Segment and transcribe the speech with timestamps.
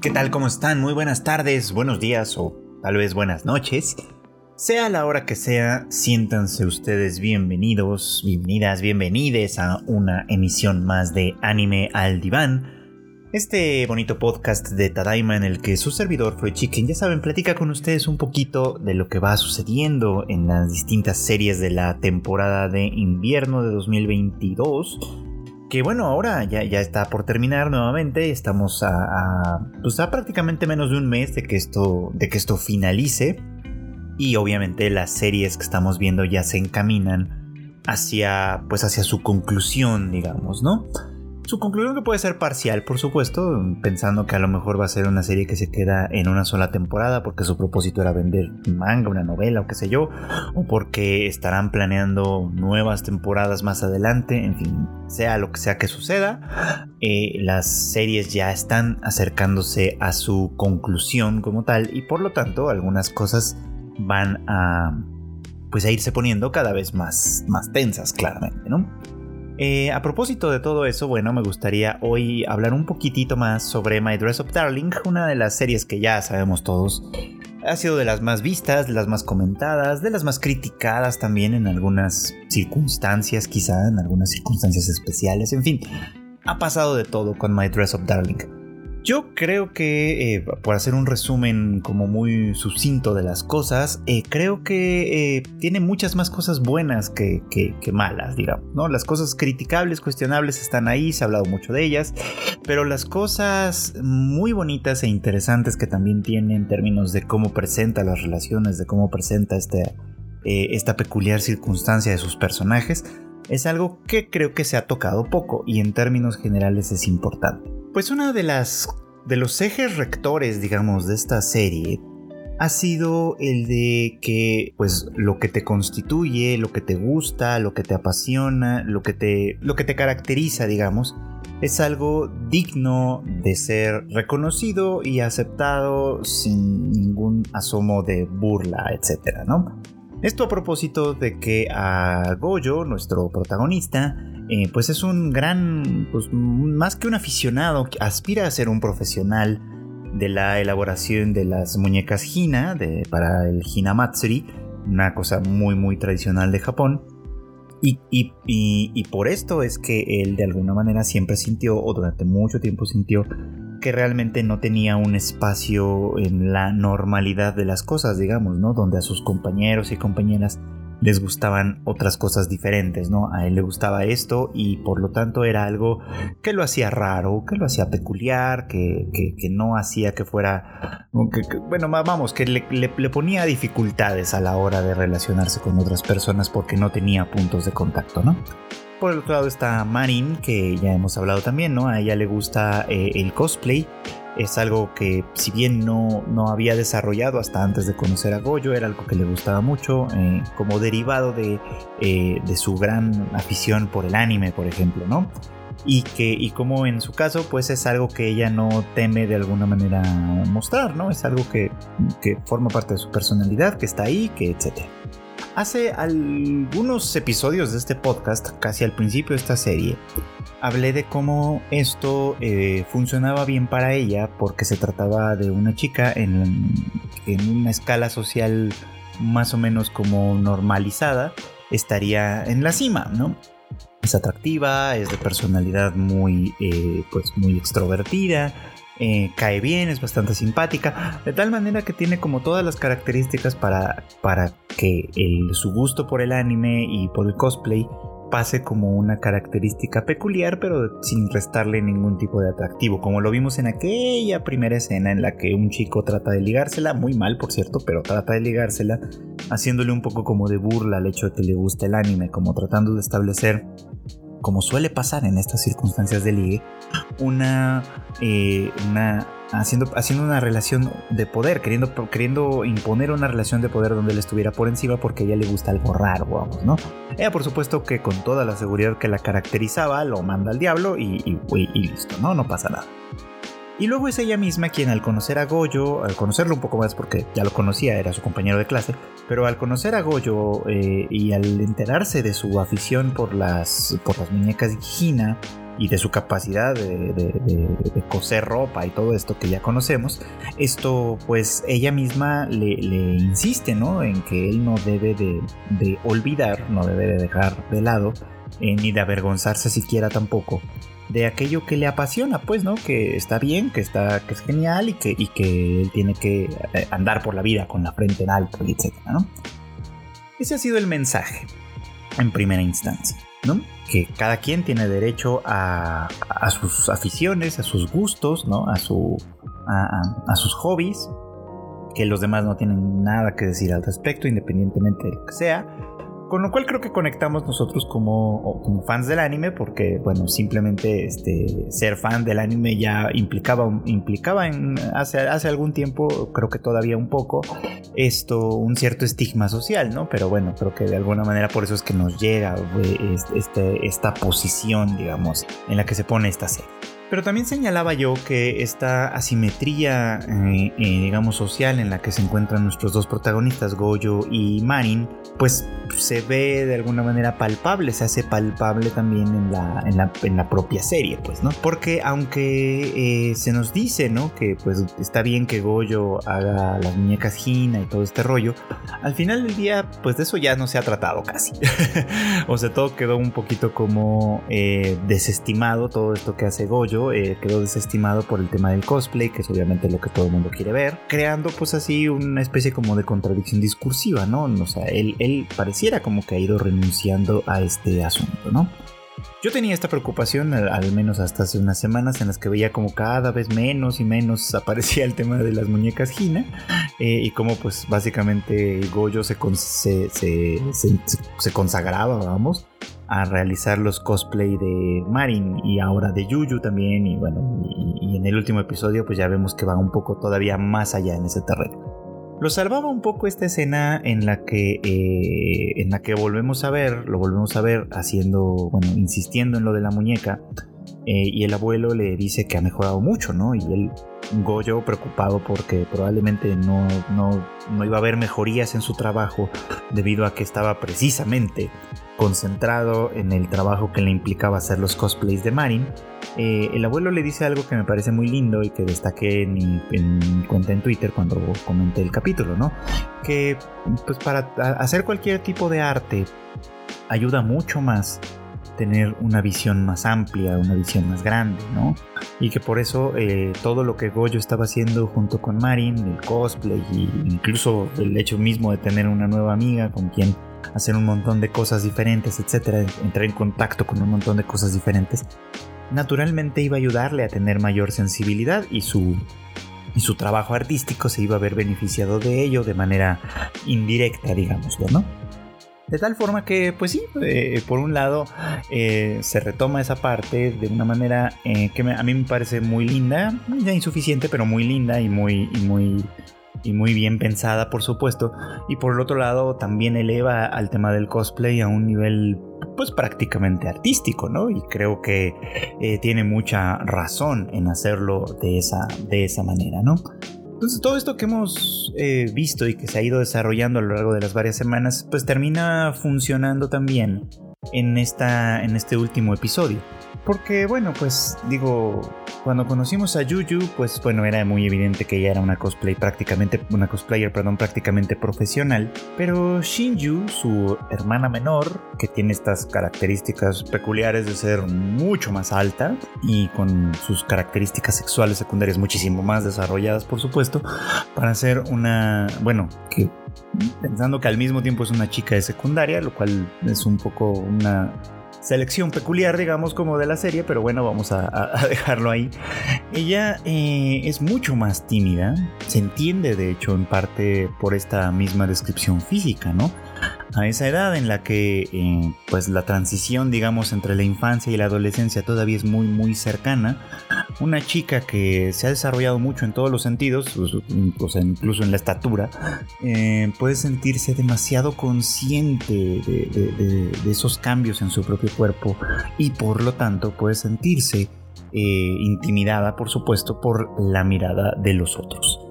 [0.00, 0.30] ¿Qué tal?
[0.30, 0.80] ¿Cómo están?
[0.80, 3.96] Muy buenas tardes, buenos días o tal vez buenas noches.
[4.54, 11.34] Sea la hora que sea, siéntanse ustedes bienvenidos, bienvenidas, bienvenides a una emisión más de
[11.42, 13.26] Anime al Diván.
[13.32, 17.56] Este bonito podcast de Tadaima en el que su servidor Freud Chicken, ya saben, platica
[17.56, 21.98] con ustedes un poquito de lo que va sucediendo en las distintas series de la
[21.98, 25.26] temporada de invierno de 2022
[25.68, 28.30] que bueno, ahora ya, ya está por terminar nuevamente.
[28.30, 32.56] Estamos a, pues a prácticamente menos de un mes de que esto, de que esto
[32.56, 33.40] finalice.
[34.16, 40.10] Y obviamente las series que estamos viendo ya se encaminan hacia, pues hacia su conclusión,
[40.10, 40.86] digamos, ¿no?
[41.48, 44.88] Su conclusión que puede ser parcial, por supuesto, pensando que a lo mejor va a
[44.88, 48.50] ser una serie que se queda en una sola temporada porque su propósito era vender
[48.68, 50.10] manga, una novela o qué sé yo,
[50.54, 55.88] o porque estarán planeando nuevas temporadas más adelante, en fin, sea lo que sea que
[55.88, 62.32] suceda, eh, las series ya están acercándose a su conclusión como tal y por lo
[62.32, 63.56] tanto algunas cosas
[63.98, 65.02] van a
[65.70, 68.86] pues a irse poniendo cada vez más, más tensas, claramente, ¿no?
[69.60, 74.00] Eh, a propósito de todo eso, bueno, me gustaría hoy hablar un poquitito más sobre
[74.00, 77.02] My Dress Up Darling, una de las series que ya sabemos todos.
[77.66, 81.54] Ha sido de las más vistas, de las más comentadas, de las más criticadas también
[81.54, 85.80] en algunas circunstancias, quizá en algunas circunstancias especiales, en fin.
[86.44, 88.57] Ha pasado de todo con My Dress Up Darling.
[89.08, 94.22] Yo creo que, eh, por hacer un resumen como muy sucinto de las cosas, eh,
[94.28, 97.42] creo que eh, tiene muchas más cosas buenas que,
[97.90, 98.86] malas, digamos, ¿no?
[98.86, 102.12] Las cosas criticables, cuestionables están ahí, se ha hablado mucho de ellas,
[102.64, 108.04] pero las cosas muy bonitas e interesantes que también tiene en términos de cómo presenta
[108.04, 109.94] las relaciones, de cómo presenta este,
[110.44, 113.06] esta peculiar circunstancia de sus personajes,
[113.48, 117.77] es algo que creo que se ha tocado poco y en términos generales es importante.
[117.98, 118.88] Pues una de las
[119.26, 122.00] de los ejes rectores, digamos, de esta serie
[122.60, 127.74] ha sido el de que pues lo que te constituye, lo que te gusta, lo
[127.74, 131.16] que te apasiona, lo que te lo que te caracteriza, digamos,
[131.60, 139.82] es algo digno de ser reconocido y aceptado sin ningún asomo de burla, etcétera, ¿no?
[140.20, 144.16] Esto a propósito de que a Goyo, nuestro protagonista,
[144.48, 149.62] eh, pues es un gran, pues más que un aficionado, aspira a ser un profesional
[150.14, 154.44] de la elaboración de las muñecas Hina de, para el Hinamatsuri,
[154.86, 157.04] una cosa muy muy tradicional de Japón.
[157.80, 162.58] Y, y, por esto es que él de alguna manera siempre sintió, o durante mucho
[162.58, 163.24] tiempo sintió,
[163.80, 168.74] que realmente no tenía un espacio en la normalidad de las cosas, digamos, ¿no?
[168.74, 170.60] Donde a sus compañeros y compañeras
[171.00, 173.32] les gustaban otras cosas diferentes, ¿no?
[173.32, 176.00] A él le gustaba esto y por lo tanto era algo
[176.42, 179.08] que lo hacía raro, que lo hacía peculiar, que,
[179.50, 184.94] no hacía que fuera, bueno, vamos, que le, le, ponía dificultades a la hora de
[184.94, 188.36] relacionarse con otras personas porque no tenía puntos de contacto, ¿no?
[189.00, 191.86] Por el otro lado está Marin, que ya hemos hablado también, ¿no?
[191.86, 193.86] A ella le gusta eh, el cosplay.
[194.38, 198.72] Es algo que, si bien no, no había desarrollado hasta antes de conocer a Goyo,
[198.72, 201.60] era algo que le gustaba mucho, eh, como derivado de,
[202.00, 205.30] eh, de, su gran afición por el anime, por ejemplo, ¿no?
[205.84, 209.36] Y, que, y como en su caso, pues es algo que ella no teme de
[209.36, 210.02] alguna manera
[210.46, 211.10] mostrar, ¿no?
[211.10, 211.70] Es algo que,
[212.20, 214.88] que forma parte de su personalidad, que está ahí, que etcétera.
[215.58, 219.96] Hace algunos episodios de este podcast, casi al principio de esta serie,
[220.60, 226.12] hablé de cómo esto eh, funcionaba bien para ella porque se trataba de una chica
[226.12, 226.72] en,
[227.50, 228.72] una escala social
[229.18, 231.32] más o menos como normalizada,
[231.72, 233.34] estaría en la cima, ¿no?
[234.00, 238.54] Es atractiva, es de personalidad muy, eh, pues muy extrovertida,
[239.00, 243.54] eh, cae bien, es bastante simpática, de tal manera que tiene como todas las características
[243.54, 245.08] para, para que
[245.52, 247.86] su gusto por el anime y por el cosplay
[248.30, 253.58] pase como una característica peculiar, pero sin restarle ningún tipo de atractivo, como lo vimos
[253.58, 257.52] en aquella primera escena en la que un chico trata de ligársela, muy mal por
[257.52, 259.00] cierto, pero trata de ligársela,
[259.50, 262.54] haciéndole un poco como de burla al hecho de que le gusta el anime, como
[262.54, 263.64] tratando de establecer
[264.40, 266.62] como suele pasar en estas circunstancias de ligue,
[267.18, 267.82] una,
[268.20, 273.94] eh, una haciendo, haciendo una relación de poder, queriendo, queriendo imponer una relación de poder
[273.94, 276.76] donde él estuviera por encima porque a ella le gusta algo raro, vamos, ¿no?
[277.16, 280.96] Ella, por supuesto, que con toda la seguridad que la caracterizaba, lo manda al diablo
[280.98, 282.34] y, y listo, ¿no?
[282.34, 282.86] No pasa nada.
[283.80, 286.96] Y luego es ella misma quien al conocer a Goyo, al conocerlo un poco más
[286.96, 288.96] porque ya lo conocía, era su compañero de clase,
[289.28, 294.18] pero al conocer a Goyo eh, y al enterarse de su afición por las, por
[294.18, 295.38] las muñecas Gina,
[295.78, 300.20] y de su capacidad de, coser ropa y todo esto que ya conocemos,
[300.58, 304.02] esto pues ella misma le, insiste, ¿no?
[304.02, 308.12] En que él no debe de, olvidar, no debe de dejar de lado,
[308.60, 310.60] eh, ni de avergonzarse siquiera tampoco
[311.08, 312.74] de aquello que le apasiona, pues, ¿no?
[312.74, 316.44] Que está bien, que está, que es genial y que, y que él tiene que
[316.74, 319.26] eh, andar por la vida con la frente en alto, etcétera, ¿no?
[320.38, 321.46] Ese ha sido el mensaje
[322.18, 323.60] en primera instancia, ¿no?
[323.90, 326.08] Que cada quien tiene derecho a,
[326.50, 328.68] sus aficiones, a sus gustos, ¿no?
[328.68, 329.16] A, su,
[329.66, 331.08] a, sus hobbies,
[331.94, 335.66] que los demás no tienen nada que decir al respecto, independientemente de lo que sea
[336.28, 341.70] con lo cual creo que conectamos nosotros como, fans del anime, porque, bueno, simplemente este,
[341.70, 346.96] ser fan del anime ya implicaba, implicaba en, hace, hace algún tiempo, creo que todavía
[346.96, 347.40] un poco,
[347.96, 350.08] esto, un cierto estigma social, ¿no?
[350.08, 352.54] Pero bueno, creo que de alguna manera por eso es que nos llega
[353.34, 356.97] este, esta posición, digamos, en la que se pone esta serie.
[357.10, 362.20] Pero también señalaba yo que esta asimetría, eh, eh, digamos, social en la que se
[362.20, 365.08] encuentran nuestros dos protagonistas, Goyo y Marin,
[365.38, 365.66] pues
[365.96, 369.82] se ve de alguna manera palpable, se hace palpable también en la,
[370.22, 371.50] en la, propia serie, pues, ¿no?
[371.62, 374.34] Porque aunque eh, se nos dice, ¿no?
[374.34, 378.54] Que pues está bien que Goyo haga las muñecas Gina y todo este rollo,
[379.02, 381.52] al final del día, pues de eso ya no se ha tratado casi.
[382.48, 387.60] o sea, todo quedó un poquito como desestimado, todo esto que hace Goyo eh, quedó
[387.60, 390.72] desestimado por el tema del cosplay, que es obviamente lo que todo el mundo quiere
[390.72, 394.44] ver, creando pues así una especie como de contradicción discursiva, ¿no?
[394.44, 398.68] O sea, él, él pareciera como que ha ido renunciando a este asunto, ¿no?
[399.42, 402.94] Yo tenía esta preocupación al, menos hasta hace unas semanas en las que veía como
[402.94, 406.44] cada vez menos y menos aparecía el tema de las muñecas Gina
[406.98, 410.60] eh, y como pues básicamente Goyo se, se, se,
[411.38, 412.66] se, consagraba, vamos,
[413.08, 418.26] a realizar los cosplay de Marin y ahora de Yuyu también y bueno y, en
[418.26, 421.40] el último episodio pues ya vemos que va un poco todavía más allá en ese
[421.42, 421.88] terreno.
[422.40, 426.70] Lo salvaba un poco esta escena en la que eh, en la que volvemos a
[426.70, 430.40] ver, lo volvemos a ver haciendo, bueno, insistiendo en lo de la muñeca
[431.06, 433.54] eh, y el abuelo le dice que ha mejorado mucho, ¿no?
[433.54, 433.90] Y él,
[434.44, 439.48] Goyo, preocupado porque probablemente no, no, no iba a haber mejorías en su trabajo
[439.92, 441.70] debido a que estaba precisamente
[442.18, 445.86] concentrado en el trabajo que le implicaba hacer los cosplays de Marin,
[446.36, 449.54] eh, el abuelo le dice algo que me parece muy lindo y que destaqué en
[449.54, 449.80] mi,
[450.48, 452.72] cuenta en Twitter cuando comenté el capítulo, ¿no?
[453.22, 453.56] Que
[454.04, 456.24] pues para hacer cualquier tipo de arte
[457.08, 458.20] ayuda mucho más
[458.76, 461.94] tener una visión más amplia, una visión más grande, ¿no?
[462.40, 466.24] Y que por eso eh, todo lo que Goyo estaba haciendo junto con Marin, el
[466.24, 470.34] cosplay e incluso el hecho mismo de tener una nueva amiga con quien
[470.74, 474.74] hacer un montón de cosas diferentes, etcétera, entrar en contacto con un montón de cosas
[474.74, 475.24] diferentes,
[475.90, 479.16] naturalmente iba a ayudarle a tener mayor sensibilidad y su
[479.94, 483.20] y su trabajo artístico se iba a ver beneficiado de ello de manera
[483.66, 485.04] indirecta, digámoslo, ¿no?
[485.88, 488.26] De tal forma que, pues sí, eh, por un lado
[488.70, 492.86] eh, se retoma esa parte de una manera eh, que a mí me parece muy
[492.86, 496.04] linda, ya insuficiente, pero muy linda y muy, y muy
[496.62, 498.32] y muy bien pensada, por supuesto.
[498.68, 502.38] Y por el otro lado, también eleva al tema del cosplay a un nivel,
[502.76, 504.50] pues prácticamente artístico, ¿no?
[504.50, 505.34] Y creo que
[505.80, 509.96] eh, tiene mucha razón en hacerlo de esa, de esa manera, ¿no?
[510.58, 513.94] Entonces todo esto que hemos eh, visto y que se ha ido desarrollando a lo
[513.94, 517.28] largo de las varias semanas, pues termina funcionando también
[517.72, 519.78] en, esta, en este último episodio.
[520.24, 522.00] Porque bueno, pues digo,
[522.44, 526.60] cuando conocimos a Yuyu, pues bueno, era muy evidente que ella era una cosplay prácticamente,
[526.70, 528.92] una cosplayer, perdón, prácticamente profesional.
[529.16, 535.96] Pero Shinju, su hermana menor, que tiene estas características peculiares de ser mucho más alta
[536.22, 540.62] y con sus características sexuales secundarias muchísimo más desarrolladas, por supuesto,
[541.14, 543.10] para ser una, bueno, que
[543.80, 547.32] pensando que al mismo tiempo es una chica de secundaria, lo cual es un poco
[547.32, 547.92] una
[548.40, 552.30] selección peculiar, digamos, como de la serie, pero bueno, vamos a, dejarlo ahí.
[552.92, 555.34] Ella eh, es mucho más tímida,
[555.66, 559.70] se entiende de hecho en parte por esta misma descripción física, ¿no?
[560.34, 564.56] A esa edad en la que eh, pues la transición digamos entre la infancia y
[564.56, 566.78] la adolescencia todavía es muy muy cercana
[567.40, 570.36] una chica que se ha desarrollado mucho en todos los sentidos
[570.68, 572.30] incluso en la estatura
[572.82, 578.76] eh, puede sentirse demasiado consciente de, esos cambios en su propio cuerpo
[579.16, 581.08] y por lo tanto puede sentirse
[581.52, 581.60] eh,
[582.00, 585.47] intimidada por supuesto por la mirada de los otros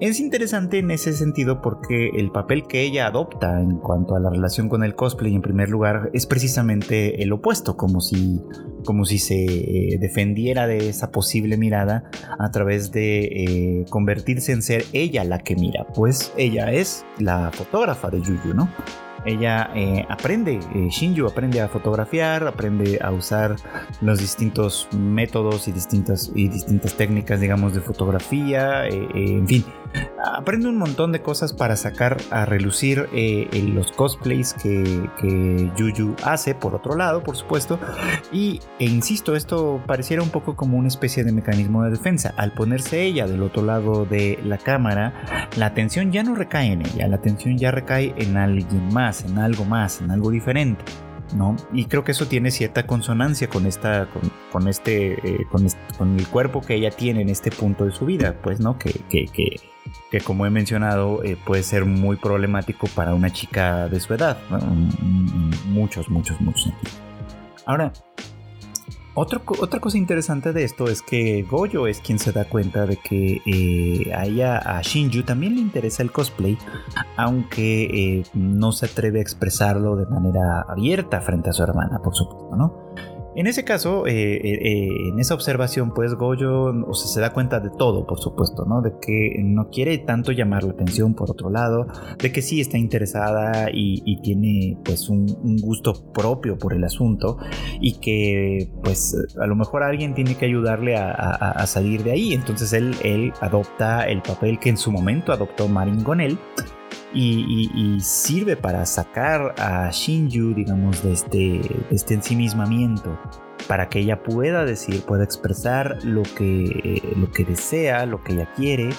[0.00, 4.28] Es interesante en ese sentido porque el papel que ella adopta en cuanto a la
[4.28, 8.42] relación con el cosplay en primer lugar es precisamente el opuesto, como si,
[8.84, 12.10] como si se eh, defendiera de esa posible mirada
[12.40, 17.52] a través de eh, convertirse en ser ella la que mira, pues ella es la
[17.52, 18.68] fotógrafa de Yuyu, ¿no?
[19.26, 20.60] ella eh, aprende,
[20.90, 23.56] Shinju aprende a fotografiar, aprende a usar
[24.02, 29.64] los distintos métodos y distintas, y distintas técnicas, digamos, de fotografía, en fin,
[30.22, 33.08] aprende un montón de cosas para sacar a relucir
[33.52, 35.70] los cosplays que, que
[36.24, 37.78] hace, por otro lado, por supuesto,
[38.32, 42.34] y, e insisto, esto pareciera un poco como una especie de mecanismo de defensa.
[42.36, 46.82] Al ponerse ella del otro lado de la cámara, la atención ya no recae en
[46.82, 50.84] ella, la atención ya recae en alguien más en algo más, en algo diferente.
[51.32, 51.56] ¿No?
[51.72, 54.08] Y creo que eso tiene cierta consonancia con esta,
[54.52, 58.36] con, este, eh, con, el cuerpo que ella tiene en este punto de su vida,
[58.42, 58.78] pues, ¿no?
[58.78, 59.26] Que, que,
[60.10, 64.38] que, como he mencionado, eh, puede ser muy problemático para una chica de su edad,
[65.66, 66.72] muchos, muchos, muchos
[67.66, 67.92] Ahora,
[69.14, 73.40] otra cosa interesante de esto es que Goyo es quien se da cuenta de que
[73.46, 76.58] eh, a Shinju, también le interesa el cosplay,
[77.16, 82.14] aunque eh, no se atreve a expresarlo de manera abierta frente a su hermana, por
[82.14, 82.74] supuesto, ¿no?
[83.36, 87.58] En ese caso, eh, eh, eh, en esa observación, pues Goyo o se da cuenta
[87.58, 88.80] de todo, por supuesto, ¿no?
[88.80, 91.86] De que no quiere tanto llamar la atención, por otro lado,
[92.18, 95.26] de que sí está interesada y, tiene pues un,
[95.60, 97.36] gusto propio por el asunto
[97.80, 102.32] y que pues a lo mejor alguien tiene que ayudarle a, salir de ahí.
[102.32, 106.20] Entonces él, él adopta el papel que en su momento adoptó Marin con
[107.14, 113.18] él y, sirve para sacar a Shinju, digamos, de este, de este ensimismamiento,
[113.68, 118.52] para que ella pueda decir, pueda expresar lo que, lo que desea, lo que ella
[118.54, 118.90] quiere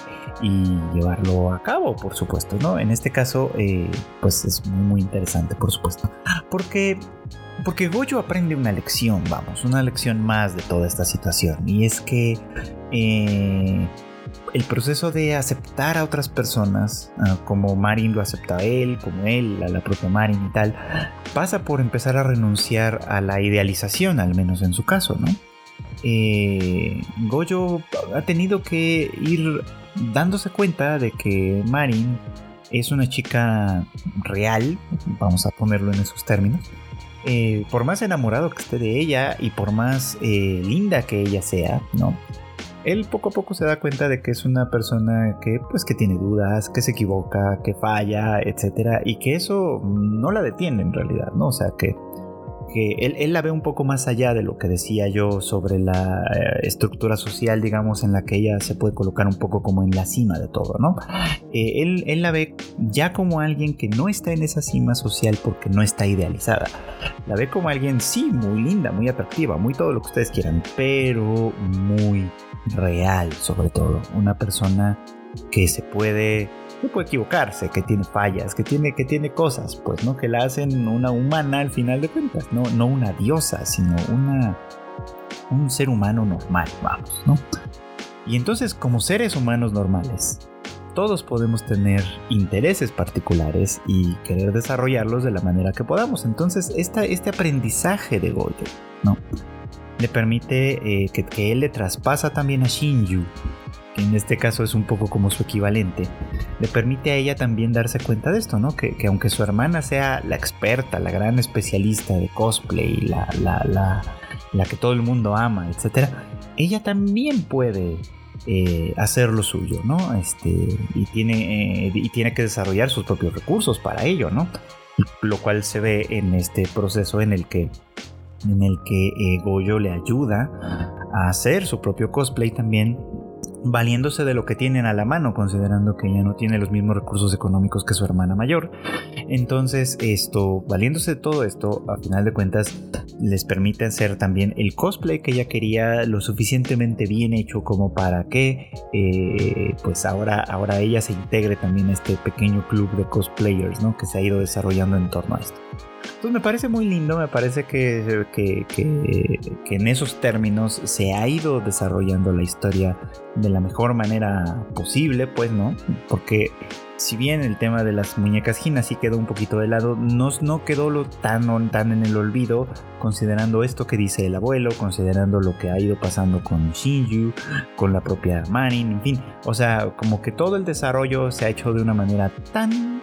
[0.41, 2.79] y llevarlo a cabo, por supuesto, ¿no?
[2.79, 3.89] En este caso, eh,
[4.21, 6.09] pues es muy, muy interesante, por supuesto,
[6.49, 6.97] porque
[7.63, 11.67] porque Goyo aprende una lección, vamos, una lección más de toda esta situación.
[11.67, 12.37] Y es que
[12.91, 13.87] eh,
[14.55, 19.25] el proceso de aceptar a otras personas, ah, como Marin lo acepta a él, como
[19.25, 20.73] él, a la propia Marin y tal,
[21.33, 25.27] pasa por empezar a renunciar a la idealización, al menos en su caso, ¿no?
[26.03, 27.81] Eh, Goyo
[28.15, 29.61] ha tenido que ir
[30.13, 32.17] dándose cuenta de que Marin
[32.71, 33.85] es una chica
[34.23, 34.77] real,
[35.19, 36.61] vamos a ponerlo en esos términos,
[37.25, 41.41] eh, por más enamorado que esté de ella y por más eh, linda que ella
[41.41, 42.15] sea, ¿no?
[42.85, 45.95] Él poco a poco se da cuenta de que es una persona que pues que
[45.95, 50.93] tiene dudas, que se equivoca, que falla, etcétera, y que eso no la detiene en
[50.93, 51.47] realidad, ¿no?
[51.47, 51.95] O sea que
[52.75, 56.25] que él, la ve un poco más allá de lo que decía yo sobre la
[56.25, 59.91] eh, estructura social, digamos, en la que ella se puede colocar un poco como en
[59.91, 60.97] la cima de todo, ¿no?
[61.53, 65.69] Eh, él, la ve ya como alguien que no está en esa cima social porque
[65.69, 66.65] no está idealizada.
[67.27, 70.61] La ve como alguien, sí, muy linda, muy atractiva, muy todo lo que ustedes quieran,
[70.75, 72.29] pero muy
[72.75, 74.01] real sobre todo.
[74.17, 74.99] Una persona
[75.49, 76.49] que se puede,
[76.87, 80.17] que puede equivocarse, que tiene fallas, que tiene, que tiene cosas, pues, ¿no?
[80.17, 84.57] Que la hacen una humana al final de cuentas, no, no una diosa, sino una,
[85.51, 87.35] un ser humano normal, vamos, ¿no?
[88.25, 90.49] Y entonces, como seres humanos normales,
[90.95, 96.25] todos podemos tener intereses particulares y querer desarrollarlos de la manera que podamos.
[96.25, 98.55] Entonces, esta, este aprendizaje de Goyo,
[99.03, 99.17] ¿no?
[99.99, 103.23] le permite eh, que, él le traspasa también a Shinju,
[103.95, 106.03] que en este caso es un poco como su equivalente,
[106.59, 108.75] le permite a ella también darse cuenta de esto, ¿no?
[108.75, 114.03] Que, aunque su hermana sea la experta, la gran especialista de cosplay, la, la,
[114.51, 116.09] la, que todo el mundo ama, etc.,
[116.57, 117.97] ella también puede
[118.45, 120.13] eh, hacer lo suyo, ¿no?
[120.13, 124.49] Este, y, tiene, eh, y tiene que desarrollar sus propios recursos para ello, ¿no?
[125.21, 127.69] Lo cual se ve en este proceso en el que
[128.47, 130.51] en el que eh, Goyo le ayuda
[131.13, 132.99] a hacer su propio cosplay también
[133.65, 136.95] valiéndose de lo que tienen a la mano, considerando que ella no tiene los mismos
[136.95, 138.71] recursos económicos que su hermana mayor.
[139.27, 142.73] Entonces, esto, valiéndose de todo esto, a final de cuentas,
[143.19, 148.25] les permite hacer también el cosplay que ella quería lo suficientemente bien hecho como para
[148.25, 153.81] que, eh, pues ahora, ahora ella se integre también a este pequeño club de cosplayers,
[153.81, 153.97] ¿no?
[153.97, 155.59] Que se ha ido desarrollando en torno a esto.
[156.05, 161.27] Entonces me parece muy lindo, me parece que, que, que, en esos términos se ha
[161.27, 162.97] ido desarrollando la historia
[163.35, 165.75] de la mejor manera posible, pues, ¿no?
[166.07, 166.51] Porque
[166.97, 170.29] si bien el tema de las muñecas Gina sí quedó un poquito de lado, no,
[170.41, 172.67] no quedó lo tan, tan en el olvido,
[172.99, 177.33] considerando esto que dice el abuelo, considerando lo que ha ido pasando con Shinju,
[177.75, 179.23] con la propia Marin, en fin.
[179.45, 183.01] O sea, como que todo el desarrollo se ha hecho de una manera tan,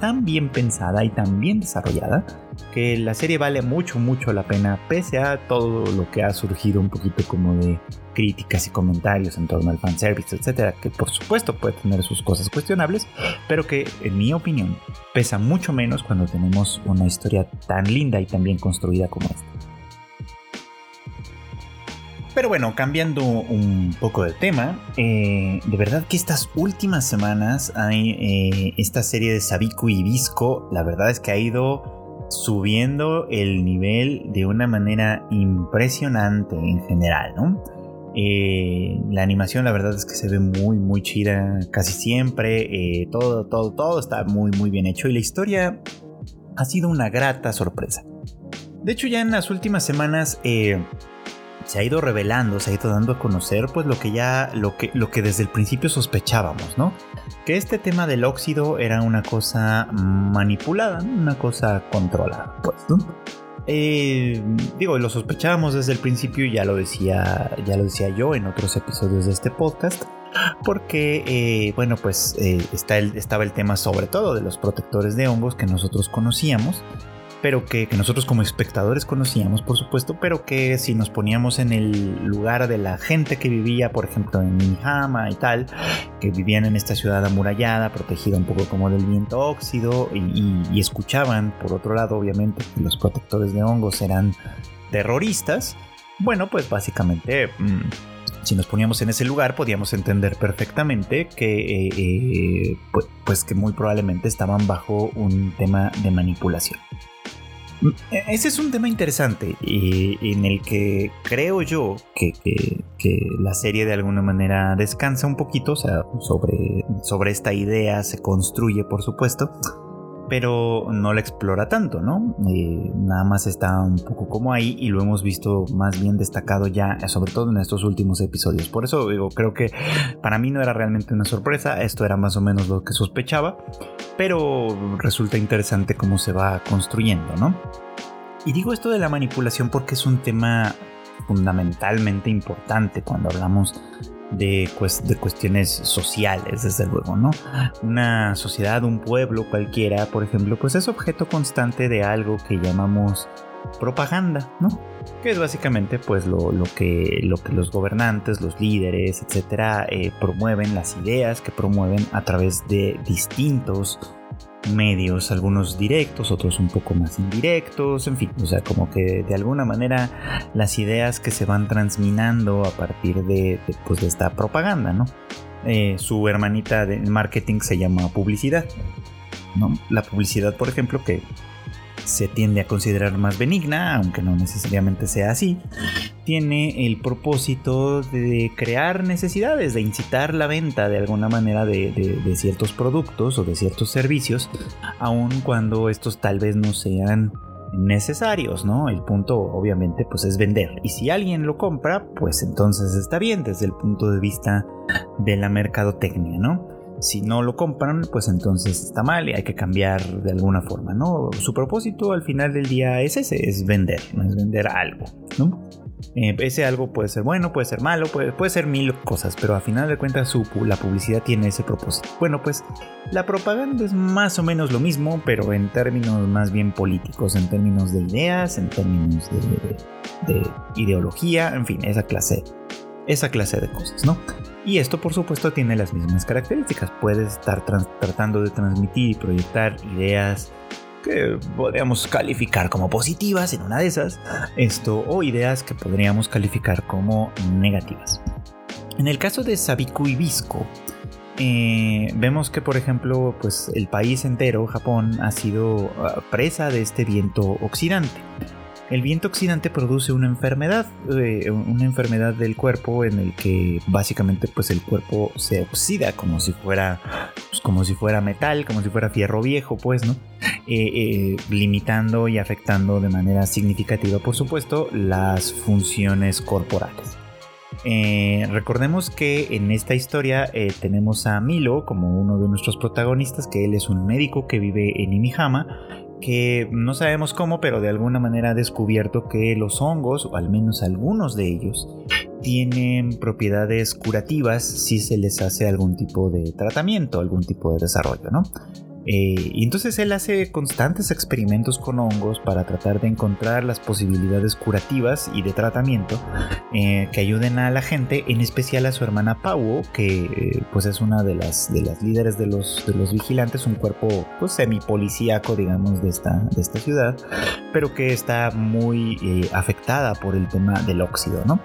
[0.00, 2.24] tan bien pensada y tan bien desarrollada
[2.72, 6.80] que la serie vale mucho, mucho la pena, pese a todo lo que ha surgido
[6.80, 7.78] un poquito como de
[8.14, 12.48] críticas y comentarios en torno al fanservice, etcétera, que por supuesto puede tener sus cosas
[12.48, 13.06] cuestionables,
[13.48, 14.76] pero que en mi opinión
[15.12, 19.44] pesa mucho menos cuando tenemos una historia tan linda y tan bien construida como esta.
[22.34, 28.10] Pero bueno, cambiando un poco de tema, eh, de verdad que estas últimas semanas hay
[28.10, 32.03] eh, esta serie de Sabiku y Visco, la verdad es que ha ido
[32.44, 37.64] subiendo el nivel de una manera impresionante en general, ¿no?
[38.16, 43.00] Eh, la animación la verdad es que se ve muy muy chida casi siempre.
[43.02, 45.80] Eh, todo, todo, todo está muy muy bien hecho y la historia
[46.56, 48.04] ha sido una grata sorpresa.
[48.82, 50.84] De hecho ya en las últimas semanas eh,
[51.64, 54.76] se ha ido revelando, se ha ido dando a conocer pues lo que ya, lo
[54.76, 56.92] que, lo que desde el principio sospechábamos, ¿no?
[57.46, 62.76] Que este tema del óxido era una cosa manipulada, una cosa controlada, pues.
[63.66, 64.42] Eh,
[64.78, 68.76] digo, lo sospechábamos desde el principio, ya lo decía, ya lo decía yo en otros
[68.76, 70.04] episodios de este podcast,
[70.64, 75.16] porque, eh, bueno, pues eh, está el, estaba el tema sobre todo de los protectores
[75.16, 76.82] de hongos que nosotros conocíamos
[77.44, 82.24] pero que, nosotros como espectadores conocíamos, por supuesto, pero que si nos poníamos en el
[82.24, 85.66] lugar de la gente que vivía, por ejemplo, en Minhama y tal,
[86.22, 91.52] que vivían en esta ciudad amurallada, protegida un poco como del viento óxido, y, escuchaban,
[91.60, 94.32] por otro lado, obviamente, que los protectores de hongos eran
[94.90, 95.76] terroristas,
[96.20, 97.50] bueno, pues básicamente...
[97.58, 97.90] Mm,
[98.42, 103.54] si nos poníamos en ese lugar podíamos entender perfectamente que eh, eh, pues, pues, que
[103.54, 106.78] muy probablemente estaban bajo un tema de manipulación.
[108.28, 112.32] Ese es un tema interesante y en el que creo yo que,
[113.38, 118.18] la serie de alguna manera descansa un poquito, o sea, sobre, sobre esta idea se
[118.18, 119.50] construye, por supuesto,
[120.28, 122.36] pero no la explora tanto, ¿no?
[122.48, 126.66] Eh, nada más está un poco como ahí y lo hemos visto más bien destacado
[126.66, 128.68] ya, sobre todo en estos últimos episodios.
[128.68, 129.70] Por eso digo, creo que
[130.22, 133.58] para mí no era realmente una sorpresa, esto era más o menos lo que sospechaba,
[134.16, 137.54] pero resulta interesante cómo se va construyendo, ¿no?
[138.46, 140.74] Y digo esto de la manipulación porque es un tema
[141.26, 143.82] fundamentalmente importante cuando hablamos
[144.36, 144.68] de,
[145.04, 147.30] de, cuestiones sociales, desde luego, ¿no?
[147.82, 153.28] Una sociedad, un pueblo cualquiera, por ejemplo, pues es objeto constante de algo que llamamos
[153.78, 154.68] propaganda, ¿no?
[155.22, 160.74] Que es básicamente pues lo, que, lo que los gobernantes, los líderes, etcétera, eh, promueven,
[160.74, 163.98] las ideas que promueven a través de distintos
[164.72, 169.34] medios, algunos directos, otros un poco más indirectos, en fin, o sea, como que de
[169.34, 174.92] alguna manera las ideas que se van transminando a partir de, pues, de esta propaganda,
[174.92, 175.04] ¿no?
[175.66, 178.66] Eh, su hermanita de marketing se llama publicidad,
[179.56, 179.72] ¿no?
[179.90, 181.22] La publicidad, por ejemplo, que
[182.04, 185.58] se tiende a considerar más benigna, aunque no necesariamente sea así,
[186.24, 192.72] tiene el propósito de crear necesidades, de incitar la venta de alguna manera de, ciertos
[192.72, 194.50] productos o de ciertos servicios,
[194.98, 197.32] aun cuando estos tal vez no sean
[197.72, 198.88] necesarios, ¿no?
[198.88, 203.42] El punto obviamente pues es vender y si alguien lo compra pues entonces está bien
[203.42, 204.64] desde el punto de vista
[205.18, 206.73] de la mercadotecnia, ¿no?
[207.04, 210.94] Si no lo compran, pues entonces está mal y hay que cambiar de alguna forma,
[210.94, 211.28] ¿no?
[211.38, 215.04] Su propósito al final del día es ese, es vender, es vender algo,
[215.38, 215.68] ¿no?
[216.16, 219.54] Eh, ese algo puede ser bueno, puede ser malo, puede, puede ser mil cosas, pero
[219.54, 222.08] al final de cuentas su, la publicidad tiene ese propósito.
[222.20, 222.64] Bueno, pues
[223.12, 227.50] la propaganda es más o menos lo mismo, pero en términos más bien políticos, en
[227.50, 229.30] términos de ideas, en términos
[230.26, 230.42] de, de
[230.76, 232.44] ideología, en fin, esa clase,
[233.06, 234.16] esa clase de cosas, ¿no?
[234.66, 236.90] Y esto por supuesto tiene las mismas características.
[237.00, 240.52] Puedes estar tratando de transmitir y proyectar ideas
[241.04, 244.18] que podríamos calificar como positivas en una de esas,
[244.56, 248.22] esto o ideas que podríamos calificar como negativas.
[248.96, 250.66] En el caso de Sabiku y Visco,
[251.38, 256.80] eh, vemos que por ejemplo pues el país entero, Japón, ha sido ah, presa de
[256.80, 258.22] este viento oxidante.
[258.94, 264.46] El viento oxidante produce una enfermedad, eh, una enfermedad del cuerpo en el que básicamente
[264.46, 267.00] pues el cuerpo se oxida como si fuera,
[267.50, 270.14] pues, como si fuera metal, como si fuera fierro viejo, pues, ¿no?
[270.68, 277.18] Eh, eh, limitando y afectando de manera significativa, por supuesto, las funciones corporales.
[278.52, 283.74] recordemos que en esta historia tenemos a Milo como uno de nuestros protagonistas, que él
[283.74, 285.66] es un médico que vive en Imihama
[286.24, 290.48] que no sabemos cómo, pero de alguna manera ha descubierto que los hongos, o al
[290.48, 291.86] menos algunos de ellos,
[292.40, 298.30] tienen propiedades curativas si se les hace algún tipo de tratamiento, algún tipo de desarrollo,
[298.30, 298.42] ¿no?
[299.06, 304.56] Eh, y entonces él hace constantes experimentos con hongos para tratar de encontrar las posibilidades
[304.56, 306.20] curativas y de tratamiento
[306.72, 310.86] eh, que ayuden a la gente, en especial a su hermana Pau, que eh, pues
[310.86, 314.52] es una de las, de las líderes de los, de los vigilantes, un cuerpo pues
[314.52, 317.16] semipolicíaco, digamos, de esta, de esta ciudad,
[317.72, 321.60] pero que está muy afectada por el tema del óxido, ¿no?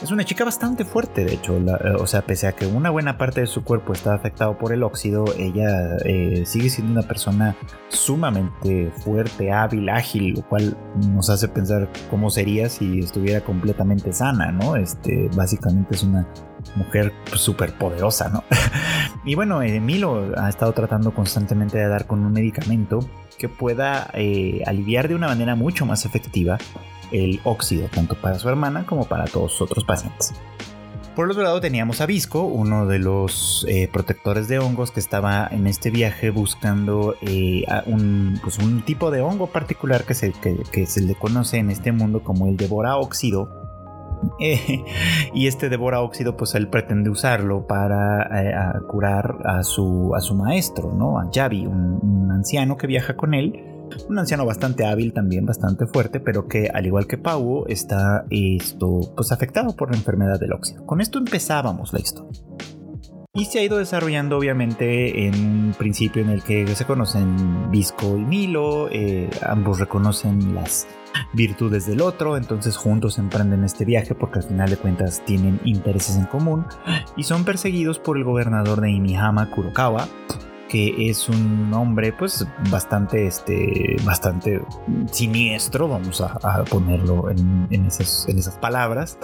[0.00, 1.56] Es una chica bastante fuerte, de hecho.
[1.56, 4.72] Eh, o sea, pese a que una buena parte de su cuerpo está afectado por
[4.72, 7.56] el óxido, ella eh, sigue siendo una persona
[7.88, 10.76] sumamente fuerte, hábil, ágil, lo cual
[11.08, 14.76] nos hace pensar cómo sería si estuviera completamente sana, ¿no?
[14.76, 16.28] Este, básicamente es una
[16.76, 18.44] mujer súper poderosa, ¿no?
[19.24, 23.00] y bueno, Milo ha estado tratando constantemente de dar con un medicamento
[23.36, 26.58] que pueda eh, aliviar de una manera mucho más efectiva
[27.12, 30.34] el óxido, tanto para su hermana como para todos los otros pacientes.
[31.18, 35.48] Por otro lado teníamos a Visco, uno de los eh, protectores de hongos que estaba
[35.50, 40.86] en este viaje buscando eh, un, pues un, tipo de hongo particular que se, que,
[40.86, 43.50] se, le conoce en este mundo como el devora óxido.
[44.40, 44.84] Eh,
[45.32, 50.92] y este devora óxido pues él pretende usarlo para curar a su, a su maestro,
[50.92, 51.20] ¿no?
[51.20, 53.67] a Javi, un anciano que viaja con él
[54.08, 59.12] un anciano bastante hábil también, bastante fuerte, pero que al igual que Pau está esto,
[59.16, 60.84] pues afectado por la enfermedad del óxido.
[60.86, 62.40] Con esto empezábamos la historia.
[63.34, 68.16] Y se ha ido desarrollando obviamente en un principio en el que se conocen Visco
[68.16, 70.88] y Milo, eh, ambos reconocen las
[71.34, 76.16] virtudes del otro, entonces juntos emprenden este viaje porque al final de cuentas tienen intereses
[76.16, 76.66] en común
[77.16, 80.08] y son perseguidos por el gobernador de Imihama, Kurokawa,
[80.68, 84.62] que es un hombre pues bastante este bastante
[85.10, 89.18] siniestro vamos a, ponerlo en, esas, palabras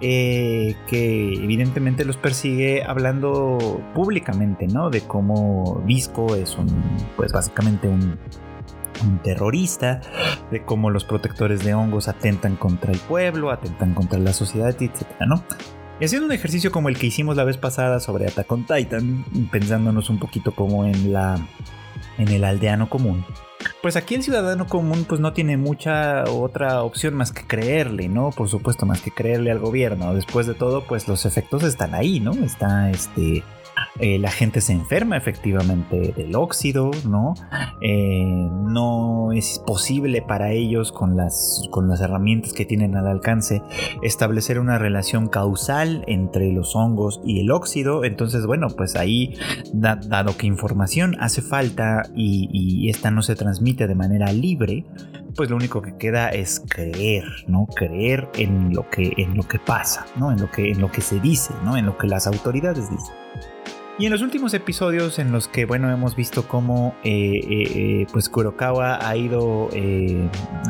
[0.00, 6.68] eh, que evidentemente los persigue hablando públicamente no de cómo Visco es un
[7.16, 8.18] pues básicamente un
[9.04, 10.00] un terrorista,
[10.50, 15.26] de cómo los protectores de hongos atentan contra el pueblo, atentan contra la sociedad, etcétera,
[15.26, 15.44] ¿no?
[15.98, 19.24] Y haciendo un ejercicio como el que hicimos la vez pasada sobre Attack on Titan,
[19.50, 21.38] pensándonos un poquito como en la
[22.18, 23.24] en el aldeano común.
[23.82, 28.30] Pues aquí el ciudadano común pues no tiene mucha otra opción más que creerle, ¿no?
[28.30, 30.14] Por supuesto, más que creerle al gobierno.
[30.14, 32.32] Después de todo, pues los efectos están ahí, ¿no?
[32.32, 33.42] Está este
[34.00, 37.34] eh, la gente se enferma efectivamente del óxido, ¿no?
[37.80, 43.62] Eh, no es posible para ellos con las, con las herramientas que tienen al alcance
[44.02, 48.04] establecer una relación causal entre los hongos y el óxido.
[48.04, 49.34] Entonces, bueno, pues ahí,
[49.72, 54.84] dado que información hace falta y, y esta no se transmite de manera libre,
[55.36, 57.66] pues lo único que queda es creer, ¿no?
[57.66, 60.32] Creer en lo que, en lo que pasa, ¿no?
[60.32, 61.76] En lo que, en lo que se dice, ¿no?
[61.76, 63.25] En lo que las autoridades dicen.
[63.98, 68.06] Y en los últimos episodios en los que, bueno, hemos visto cómo eh, eh, eh,
[68.12, 69.70] pues Kurokawa ha ido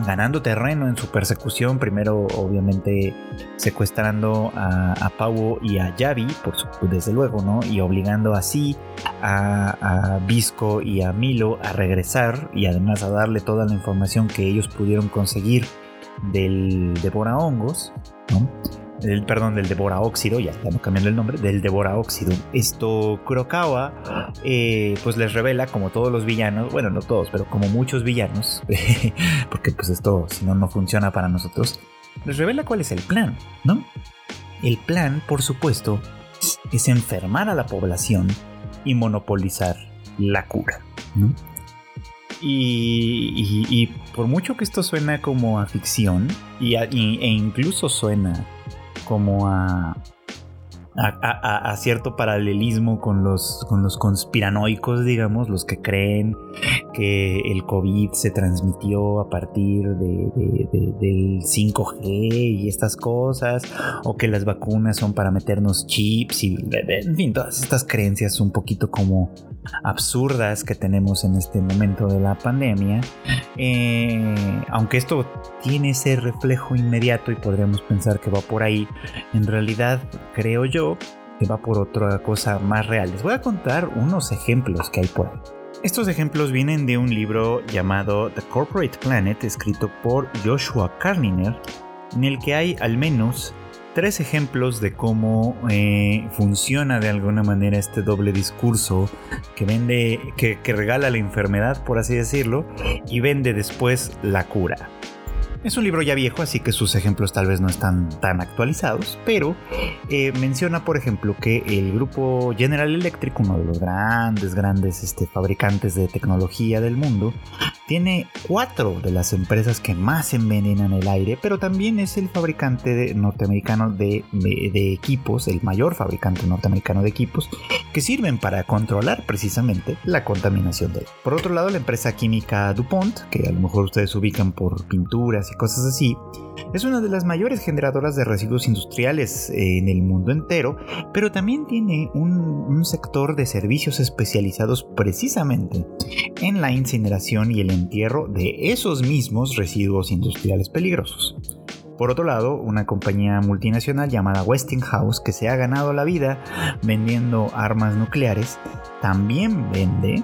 [0.06, 3.14] ganando terreno en su persecución, primero obviamente
[3.56, 6.54] secuestrando a, a Pau y a Yavi, por
[6.88, 7.60] desde luego, ¿no?
[7.68, 8.76] Y obligando así
[9.20, 14.28] a, a Visco y a Milo a regresar y además a darle toda la información
[14.28, 15.66] que ellos pudieron conseguir
[16.32, 17.92] del Devora Hongos,
[18.30, 18.48] ¿no?
[19.02, 22.32] El, perdón, del Devora Óxido, ya estamos cambiando el nombre, del Devora Óxido.
[22.52, 27.68] Esto, Kurokawa, eh, pues les revela, como todos los villanos, bueno, no todos, pero como
[27.68, 28.62] muchos villanos,
[29.50, 31.80] porque pues esto, si no, no funciona para nosotros,
[32.24, 33.85] les revela cuál es el plan, ¿no?
[34.62, 36.00] El plan, por supuesto,
[36.72, 38.28] es enfermar a la población
[38.85, 39.76] y monopolizar
[40.18, 40.80] la cura,
[41.14, 41.32] ¿no?
[42.42, 46.28] Y, por mucho que esto suena como a ficción,
[46.61, 48.46] y e incluso suena
[49.06, 49.96] como a,
[50.98, 56.37] a, cierto paralelismo con los, con los conspiranoicos, digamos, los que creen
[56.94, 60.68] que el COVID se transmitió a partir de,
[61.00, 63.62] del 5G y estas cosas,
[64.04, 66.56] o que las vacunas son para meternos chips y,
[66.88, 69.30] en fin, todas estas creencias un poquito como
[69.82, 73.00] absurdas que tenemos en este momento de la pandemia.
[73.56, 74.35] Eh,
[74.68, 75.26] aunque esto
[75.62, 78.87] tiene ese reflejo inmediato y podríamos pensar que va por ahí,
[79.35, 80.00] en realidad
[80.35, 80.86] creo yo
[81.38, 83.11] que va por otra cosa más real.
[83.11, 85.40] Les voy a contar unos ejemplos que hay por ahí.
[85.83, 91.55] Estos ejemplos vienen de un libro llamado The Corporate Planet, escrito por Joshua Carniner,
[92.14, 93.55] en el que hay al menos
[93.94, 99.09] tres ejemplos de cómo eh, funciona de alguna manera este doble discurso
[99.55, 102.66] que vende, que regala la enfermedad, por así decirlo,
[103.09, 104.88] y vende después la cura.
[105.66, 109.18] Es un libro ya viejo, así que sus ejemplos tal vez no están tan actualizados,
[109.26, 109.57] pero
[110.09, 115.26] eh, menciona, por ejemplo, que el grupo General Electric, uno de los grandes, grandes este,
[115.26, 117.35] fabricantes de tecnología del mundo,
[117.88, 123.12] tiene cuatro de las empresas que más envenenan el aire, pero también es el fabricante
[123.14, 127.48] norteamericano de, de equipos, el mayor fabricante norteamericano de equipos,
[127.92, 131.12] que sirven para controlar precisamente la contaminación del aire.
[131.24, 135.50] Por otro lado, la empresa química DuPont, que a lo mejor ustedes ubican por pinturas
[135.50, 136.16] y cosas así,
[136.72, 140.76] es una de las mayores generadoras de residuos industriales eh, en el mundo entero,
[141.12, 145.86] pero también tiene un, sector de servicios especializados precisamente
[146.40, 151.36] en la incineración y el entierro de esos mismos residuos industriales peligrosos.
[151.98, 156.44] Por otro lado, una compañía multinacional llamada Westinghouse, que se ha ganado la vida
[156.82, 158.58] vendiendo armas nucleares,
[159.00, 160.22] también vende,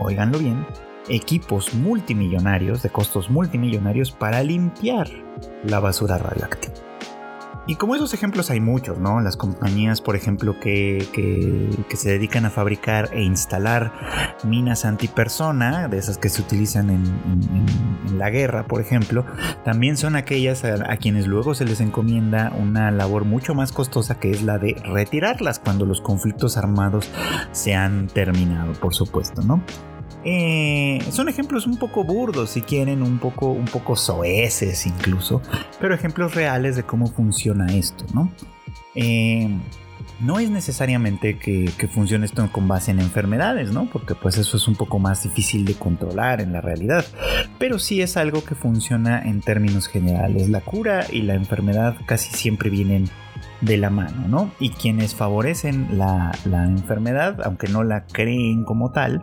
[0.00, 0.66] oiganlo bien,
[1.08, 5.08] equipos multimillonarios, de costos multimillonarios, para limpiar
[5.64, 6.74] la basura radioactiva.
[7.64, 9.20] Y como esos ejemplos hay muchos, ¿no?
[9.20, 11.06] Las compañías, por ejemplo, que,
[11.94, 13.92] se dedican a fabricar e instalar
[14.42, 19.24] minas antipersona, de esas que se utilizan en, la guerra, por ejemplo,
[19.64, 24.30] también son aquellas a, quienes luego se les encomienda una labor mucho más costosa que
[24.30, 27.08] es la de retirarlas cuando los conflictos armados
[27.52, 29.62] se han terminado, por supuesto, ¿no?
[30.24, 35.42] Eh, son ejemplos un poco burdos, si quieren, un poco, un poco soeces incluso,
[35.80, 38.32] pero ejemplos reales de cómo funciona esto, ¿no?
[38.94, 39.48] Eh,
[40.22, 43.86] no es necesariamente que, funcione esto con base en enfermedades, ¿no?
[43.86, 47.04] Porque pues eso es un poco más difícil de controlar en la realidad.
[47.58, 50.48] Pero sí es algo que funciona en términos generales.
[50.48, 53.08] La cura y la enfermedad casi siempre vienen
[53.62, 54.52] de la mano, ¿no?
[54.60, 59.22] Y quienes favorecen la, enfermedad, aunque no la creen como tal,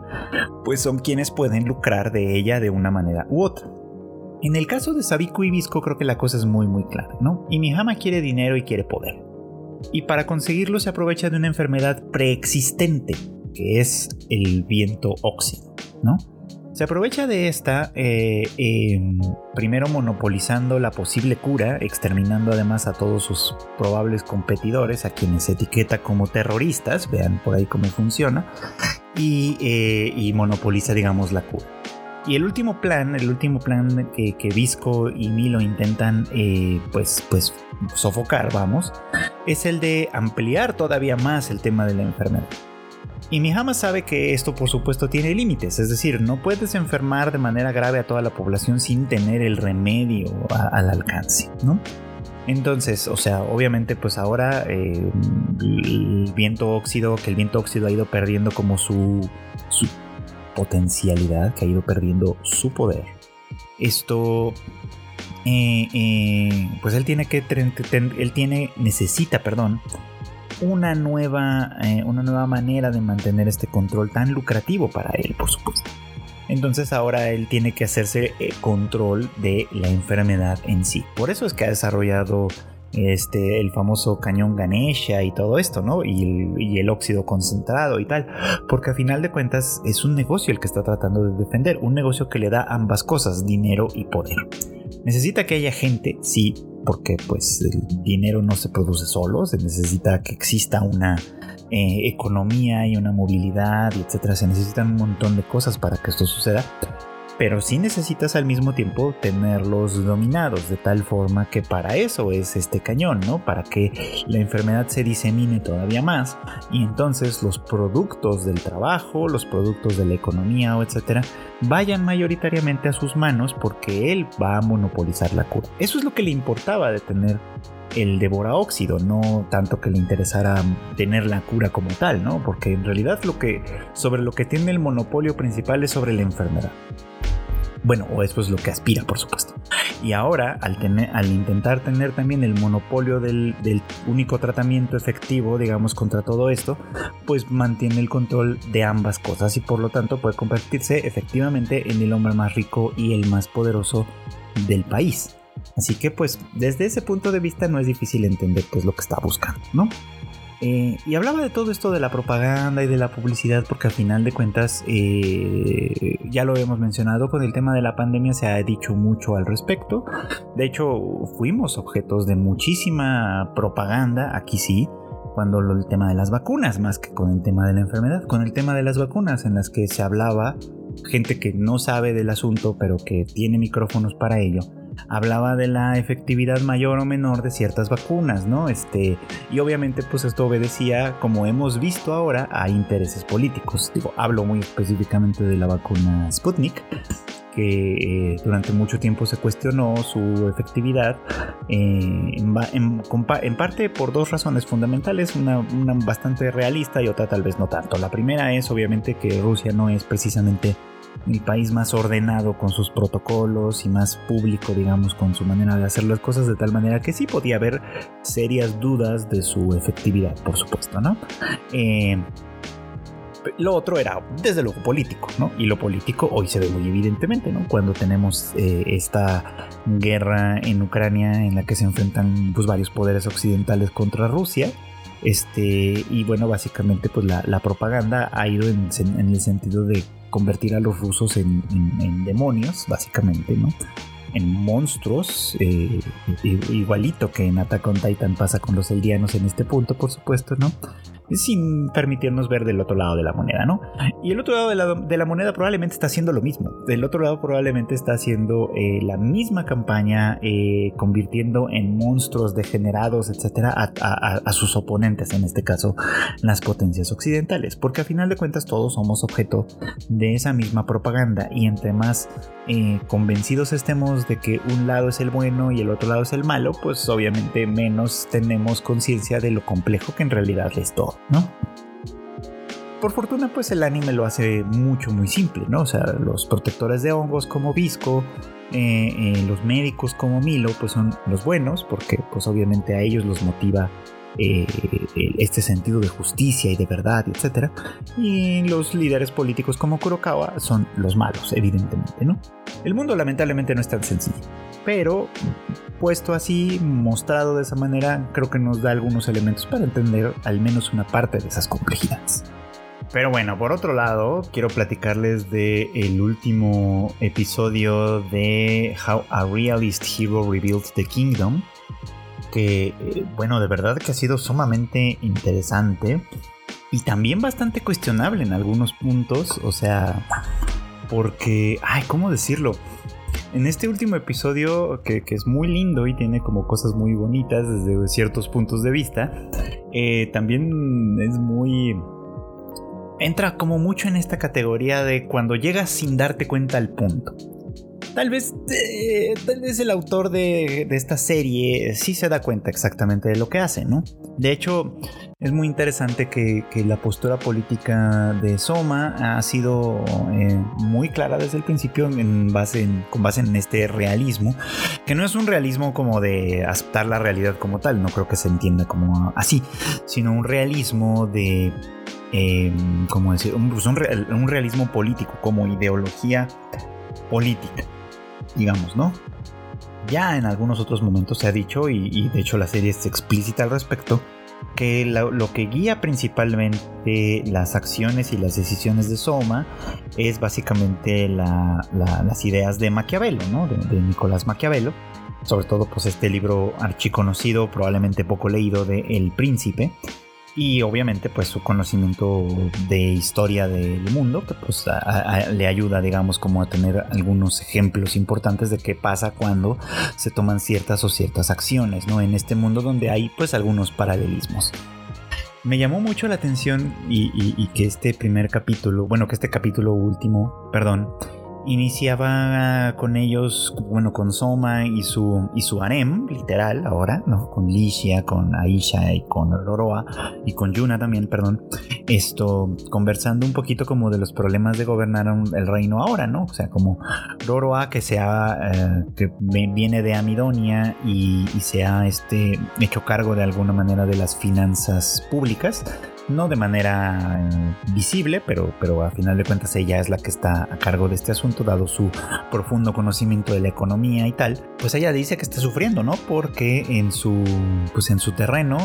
[0.64, 3.68] pues son quienes pueden lucrar de ella de una manera u otra.
[4.42, 7.14] En el caso de Sabiku y Visco creo que la cosa es muy muy clara,
[7.20, 7.46] ¿no?
[7.50, 9.22] Y Mihama quiere dinero y quiere poder.
[9.92, 13.14] Y para conseguirlo se aprovecha de una enfermedad preexistente,
[13.54, 16.16] que es el viento óxido, ¿no?
[16.72, 19.18] Se aprovecha de esta, eh, em,
[19.54, 25.98] primero monopolizando la posible cura, exterminando además a todos sus probables competidores, a quienes etiqueta
[25.98, 28.46] como terroristas, vean por ahí cómo funciona,
[29.16, 31.66] y, eh, monopoliza, digamos, la cura.
[32.26, 37.52] Y el último plan, el último plan que, Visco y Milo intentan eh, pues, pues
[37.94, 38.92] sofocar, vamos,
[39.46, 42.46] es el de ampliar todavía más el tema de la enfermedad.
[43.30, 47.38] Y Mihama sabe que esto por supuesto tiene límites, es decir, no puedes enfermar de
[47.38, 51.78] manera grave a toda la población sin tener el remedio al alcance, ¿no?
[52.48, 55.12] Entonces, o sea, obviamente pues ahora eh,
[55.60, 59.30] el viento óxido, que el viento óxido ha ido perdiendo como su,
[59.68, 59.86] su
[60.56, 63.04] potencialidad, que ha ido perdiendo su poder.
[63.78, 64.52] Esto
[65.44, 67.44] eh, eh, pues él tiene que
[67.92, 69.80] él tiene necesita perdón
[70.60, 75.50] una nueva, eh, una nueva manera de mantener este control tan lucrativo para él, por
[75.50, 75.90] supuesto.
[76.48, 81.04] Entonces ahora él tiene que hacerse eh, control de la enfermedad en sí.
[81.14, 82.48] Por eso es que ha desarrollado
[82.92, 86.04] este, el famoso cañón Ganesha y todo esto, ¿no?
[86.04, 88.26] Y el, y el, óxido concentrado y tal.
[88.68, 91.78] Porque a final de cuentas es un negocio el que está tratando de defender.
[91.80, 94.36] Un negocio que le da ambas cosas, dinero y poder.
[95.04, 100.22] Necesita que haya gente, sí, porque pues el dinero no se produce solo, se necesita
[100.22, 101.16] que exista una
[101.70, 104.34] eh, economía y una movilidad, etcétera.
[104.36, 106.64] Se necesitan un montón de cosas para que esto suceda
[107.40, 112.54] pero sí necesitas al mismo tiempo tenerlos dominados de tal forma que para eso es
[112.54, 113.42] este cañón, ¿no?
[113.42, 116.36] Para que la enfermedad se disemine todavía más
[116.70, 121.22] y entonces los productos del trabajo, los productos de la economía o etcétera
[121.62, 125.66] vayan mayoritariamente a sus manos porque él va a monopolizar la cura.
[125.78, 127.40] Eso es lo que le importaba de tener
[127.96, 130.62] el devora óxido, no tanto que le interesara
[130.94, 132.42] tener la cura como tal, ¿no?
[132.44, 133.62] Porque en realidad lo que,
[133.94, 136.70] sobre lo que tiene el monopolio principal es sobre la enfermedad.
[137.82, 139.54] Bueno, o eso es lo que aspira, por supuesto.
[140.02, 146.22] Y ahora, al, intentar tener también el monopolio del, del, único tratamiento efectivo, digamos, contra
[146.22, 146.76] todo esto,
[147.26, 152.02] pues mantiene el control de ambas cosas y por lo tanto puede convertirse efectivamente en
[152.02, 154.06] el hombre más rico y el más poderoso
[154.66, 155.36] del país.
[155.76, 158.92] Así que pues desde ese punto de vista no es difícil entender qué es lo
[158.92, 159.88] que está buscando, ¿no?
[160.60, 163.94] Eh, y hablaba de todo esto de la propaganda y de la publicidad porque al
[163.94, 168.46] final de cuentas, eh, ya lo hemos mencionado, con el tema de la pandemia se
[168.46, 170.04] ha dicho mucho al respecto.
[170.56, 171.00] De hecho,
[171.38, 174.88] fuimos objetos de muchísima propaganda, aquí sí,
[175.34, 178.42] cuando el tema de las vacunas, más que con el tema de la enfermedad, con
[178.42, 180.56] el tema de las vacunas en las que se hablaba,
[181.08, 184.60] gente que no sabe del asunto pero que tiene micrófonos para ello
[185.08, 188.68] hablaba de la efectividad mayor o menor de ciertas vacunas, ¿no?
[188.68, 189.18] Este,
[189.50, 193.90] y obviamente pues esto obedecía, como hemos visto ahora, a intereses políticos.
[193.94, 196.82] Digo, hablo muy específicamente de la vacuna Sputnik,
[197.54, 201.18] que eh, durante mucho tiempo se cuestionó su efectividad,
[201.68, 202.36] eh,
[202.72, 207.68] en, parte por dos razones fundamentales, una, una, bastante realista y otra tal vez no
[207.68, 207.98] tanto.
[207.98, 210.76] La primera es obviamente que Rusia no es precisamente
[211.26, 215.84] el país más ordenado con sus protocolos y más público, digamos, con su manera de
[215.84, 217.80] hacer las cosas, de tal manera que sí podía haber
[218.22, 221.16] serias dudas de su efectividad, por supuesto, ¿no?
[221.72, 222.16] Eh,
[223.58, 225.50] lo otro era, desde luego, político, ¿no?
[225.58, 227.66] Y lo político hoy se ve muy evidentemente, ¿no?
[227.68, 233.26] Cuando tenemos eh, esta guerra en Ucrania en la que se enfrentan pues, varios poderes
[233.26, 234.70] occidentales contra Rusia.
[235.22, 240.74] Este, y bueno, básicamente, pues la, propaganda ha ido en, en el sentido de convertir
[240.74, 241.62] a los rusos en,
[242.24, 243.68] demonios, básicamente, ¿no?
[244.32, 246.00] En monstruos, eh,
[246.44, 250.54] igualito que en Attack on Titan pasa con los eldianos en este punto, por supuesto,
[250.56, 250.70] ¿no?
[251.36, 253.80] Sin permitirnos ver del otro lado de la moneda, ¿no?
[254.22, 254.68] Y el otro lado
[255.06, 256.70] de la, moneda probablemente está haciendo lo mismo.
[256.86, 263.30] Del otro lado probablemente está haciendo eh, la misma campaña, eh, convirtiendo en monstruos degenerados,
[263.30, 265.94] etcétera, a, sus oponentes, en este caso
[266.42, 267.76] las potencias occidentales.
[267.76, 269.66] Porque a final de cuentas todos somos objeto
[270.08, 272.28] de esa misma propaganda y entre más
[272.68, 276.32] eh, convencidos estemos de que un lado es el bueno y el otro lado es
[276.32, 281.16] el malo, pues obviamente menos tenemos conciencia de lo complejo que en realidad es todo,
[281.28, 281.48] ¿no?
[283.00, 285.80] Por fortuna, pues el anime lo hace mucho, muy simple, ¿no?
[285.80, 288.22] O sea, los protectores de hongos como Visco,
[288.72, 293.24] eh, eh, los médicos como Milo, pues son los buenos, porque pues obviamente a ellos
[293.24, 293.88] los motiva
[294.36, 294.66] eh,
[295.38, 297.70] este sentido de justicia y de verdad, etc.
[298.18, 302.38] Y los líderes políticos como Kurokawa son los malos, evidentemente, ¿no?
[302.84, 304.36] El mundo lamentablemente no es tan sencillo,
[304.84, 305.28] pero
[306.00, 310.58] puesto así, mostrado de esa manera, creo que nos da algunos elementos para entender al
[310.58, 312.42] menos una parte de esas complejidades.
[313.12, 320.04] Pero bueno, por otro lado, quiero platicarles de el último episodio de How a Realist
[320.18, 321.62] Hero Rebuilt the Kingdom,
[322.50, 326.22] que, eh, bueno, de verdad que ha sido sumamente interesante
[326.90, 330.26] y también bastante cuestionable en algunos puntos, o sea,
[331.08, 332.72] porque, ay, ¿cómo decirlo?
[333.52, 338.08] En este último episodio, que, es muy lindo y tiene como cosas muy bonitas desde
[338.08, 339.32] ciertos puntos de vista,
[339.92, 341.96] eh, también es muy...
[343.18, 347.34] Entra como mucho en esta categoría de cuando llegas sin darte cuenta al punto
[348.14, 353.28] tal vez, eh, tal vez el autor de, esta serie sí se da cuenta exactamente
[353.28, 354.04] de lo que hace, ¿no?
[354.40, 354.96] De hecho,
[355.38, 361.58] es muy interesante que, la postura política de Soma ha sido eh, muy clara desde
[361.58, 364.54] el principio en base con base en este realismo,
[365.04, 368.36] que no es un realismo como de aceptar la realidad como tal, no creo que
[368.36, 369.62] se entienda como así,
[370.06, 371.70] sino un realismo de...
[372.32, 372.72] Eh,
[373.10, 373.54] ¿cómo decir?
[373.70, 376.48] Pues un realismo político como ideología
[377.28, 377.84] política
[378.56, 379.12] digamos, ¿no?
[380.08, 383.64] Ya en algunos otros momentos se ha dicho, y, de hecho la serie es explícita
[383.64, 384.20] al respecto,
[384.76, 389.66] que lo, que guía principalmente las acciones y las decisiones de Soma
[390.16, 393.66] es básicamente las ideas de Maquiavelo, ¿no?
[393.66, 394.92] De, de, Nicolás Maquiavelo.
[395.42, 399.90] Sobre todo, pues este libro archiconocido, probablemente poco leído, de El Príncipe,
[400.56, 402.44] y obviamente pues su conocimiento
[402.88, 404.84] de historia del mundo que pues
[405.52, 409.78] le ayuda digamos como a tener algunos ejemplos importantes de qué pasa cuando
[410.16, 414.72] se toman ciertas o ciertas acciones no en este mundo donde hay pues algunos paralelismos.
[415.62, 420.70] Me llamó mucho la atención y, que este primer capítulo bueno que este capítulo último
[420.72, 421.08] perdón
[421.66, 427.50] iniciaba con ellos, bueno, con Soma y su, y su harem, literal, ahora, ¿no?
[427.50, 430.04] Con Licia, con Aisha y con Roroa
[430.46, 431.62] y con Yuna también, perdón.
[432.06, 436.44] Esto, conversando un poquito como de los problemas de gobernar el reino ahora, ¿no?
[436.44, 436.98] O sea, como
[437.46, 443.04] Roroa que se ha, eh, que viene de Amidonia y, y se ha este, hecho
[443.04, 445.84] cargo de alguna manera de las finanzas públicas
[446.30, 450.30] no de manera eh, visible, pero, pero a final de cuentas ella es la que
[450.30, 452.10] está a cargo de este asunto, dado su
[452.50, 456.12] profundo conocimiento de la economía y tal, pues ella dice que está sufriendo, ¿no?
[456.28, 457.44] Porque en su,
[457.92, 458.78] pues en su terreno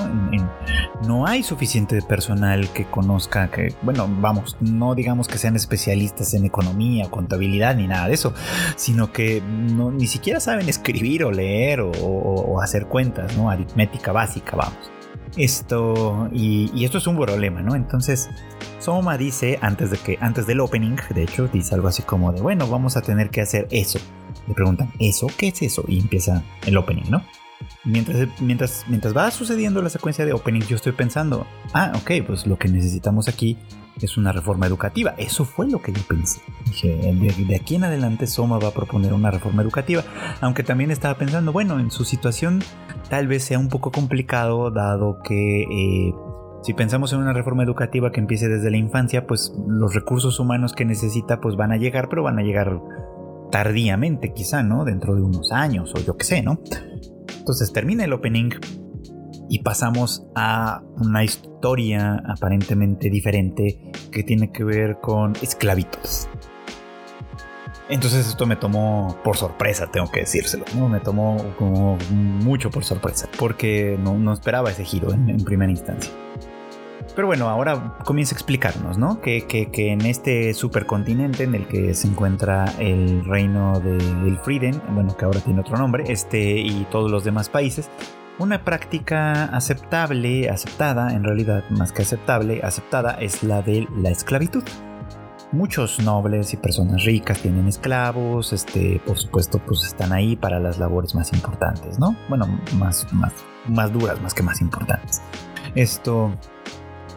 [1.07, 6.45] no hay suficiente personal que conozca, que, bueno, vamos, no digamos que sean especialistas en
[6.45, 8.34] economía, contabilidad ni nada de eso,
[8.76, 13.49] sino que no, ni siquiera saben escribir o leer o hacer cuentas, ¿no?
[13.49, 14.95] Aritmética básica, vamos.
[15.38, 17.75] Esto, y, esto es un problema, ¿no?
[17.75, 18.29] Entonces,
[18.79, 22.41] Soma dice, antes, de que, antes del opening, de hecho, dice algo así como de,
[22.41, 23.99] bueno, vamos a tener que hacer eso.
[24.47, 25.27] Le preguntan, ¿eso?
[25.38, 25.83] ¿Qué es eso?
[25.88, 27.25] Y empieza el opening, ¿no?
[27.83, 32.47] Mientras, mientras, mientras va sucediendo la secuencia de opening, yo estoy pensando, ah, ok, pues
[32.47, 33.57] lo que necesitamos aquí
[34.02, 35.14] es una reforma educativa.
[35.18, 36.41] Eso fue lo que yo pensé.
[36.66, 36.96] Dije,
[37.48, 40.04] de, aquí en adelante Soma va a proponer una reforma educativa.
[40.41, 42.62] Aunque también estaba pensando, bueno, en su situación
[43.10, 45.64] tal vez sea un poco complicado dado que...
[45.64, 46.14] Eh,
[46.64, 50.74] si pensamos en una reforma educativa que empiece desde la infancia, pues los recursos humanos
[50.74, 52.82] que necesita pues van a llegar, pero van a llegar
[53.52, 54.84] tardíamente quizá, ¿no?
[54.84, 56.60] Dentro de unos años o yo qué sé, ¿no?
[57.38, 58.50] Entonces termina el opening
[59.50, 66.00] y pasamos a una historia aparentemente diferente que tiene que ver con esclavitud.
[67.88, 70.66] Entonces esto me tomó por sorpresa, tengo que decírselo.
[70.76, 70.89] ¿no?
[70.89, 76.12] Me tomó como mucho por sorpresa, porque no, esperaba ese giro en, primera instancia.
[77.16, 79.22] Pero bueno, ahora comienza a explicarnos, ¿no?
[79.22, 85.24] Que, en este supercontinente en el que se encuentra el reino de Elfrieden, bueno, que
[85.24, 87.89] ahora tiene otro nombre, este y todos los demás países,
[88.39, 94.63] una práctica aceptable, aceptada, en realidad más que aceptable, aceptada es la de la esclavitud.
[95.51, 100.79] Muchos nobles y personas ricas tienen esclavos, este, por supuesto, pues están ahí para las
[100.79, 102.15] labores más importantes, ¿no?
[102.27, 102.45] Bueno,
[102.77, 103.31] más, más,
[103.67, 105.21] más duras, más que más importantes.
[105.75, 106.36] Esto.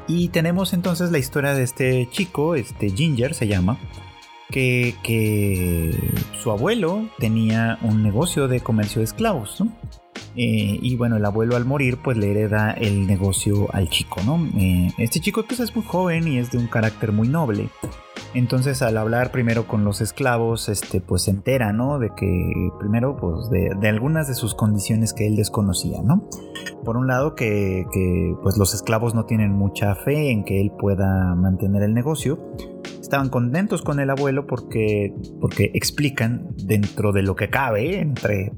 [0.06, 3.78] Y tenemos entonces la historia de este chico, este Ginger se llama,
[4.50, 5.98] que, que
[6.40, 9.72] su abuelo tenía un negocio de comercio de esclavos, ¿no?
[10.40, 14.38] Eh, y bueno, el abuelo al morir pues le hereda el negocio al chico, ¿no?
[14.56, 17.70] Eh, este chico pues es muy joven y es de un carácter muy noble.
[18.34, 21.98] Entonces al hablar primero con los esclavos, este pues se entera, ¿no?
[21.98, 26.28] De que primero pues de, algunas de sus condiciones que él desconocía, ¿no?
[26.84, 30.70] Por un lado que, que pues los esclavos no tienen mucha fe en que él
[30.70, 32.38] pueda mantener el negocio
[33.00, 38.52] estaban contentos con el abuelo porque, porque explican dentro de lo que cabe, entre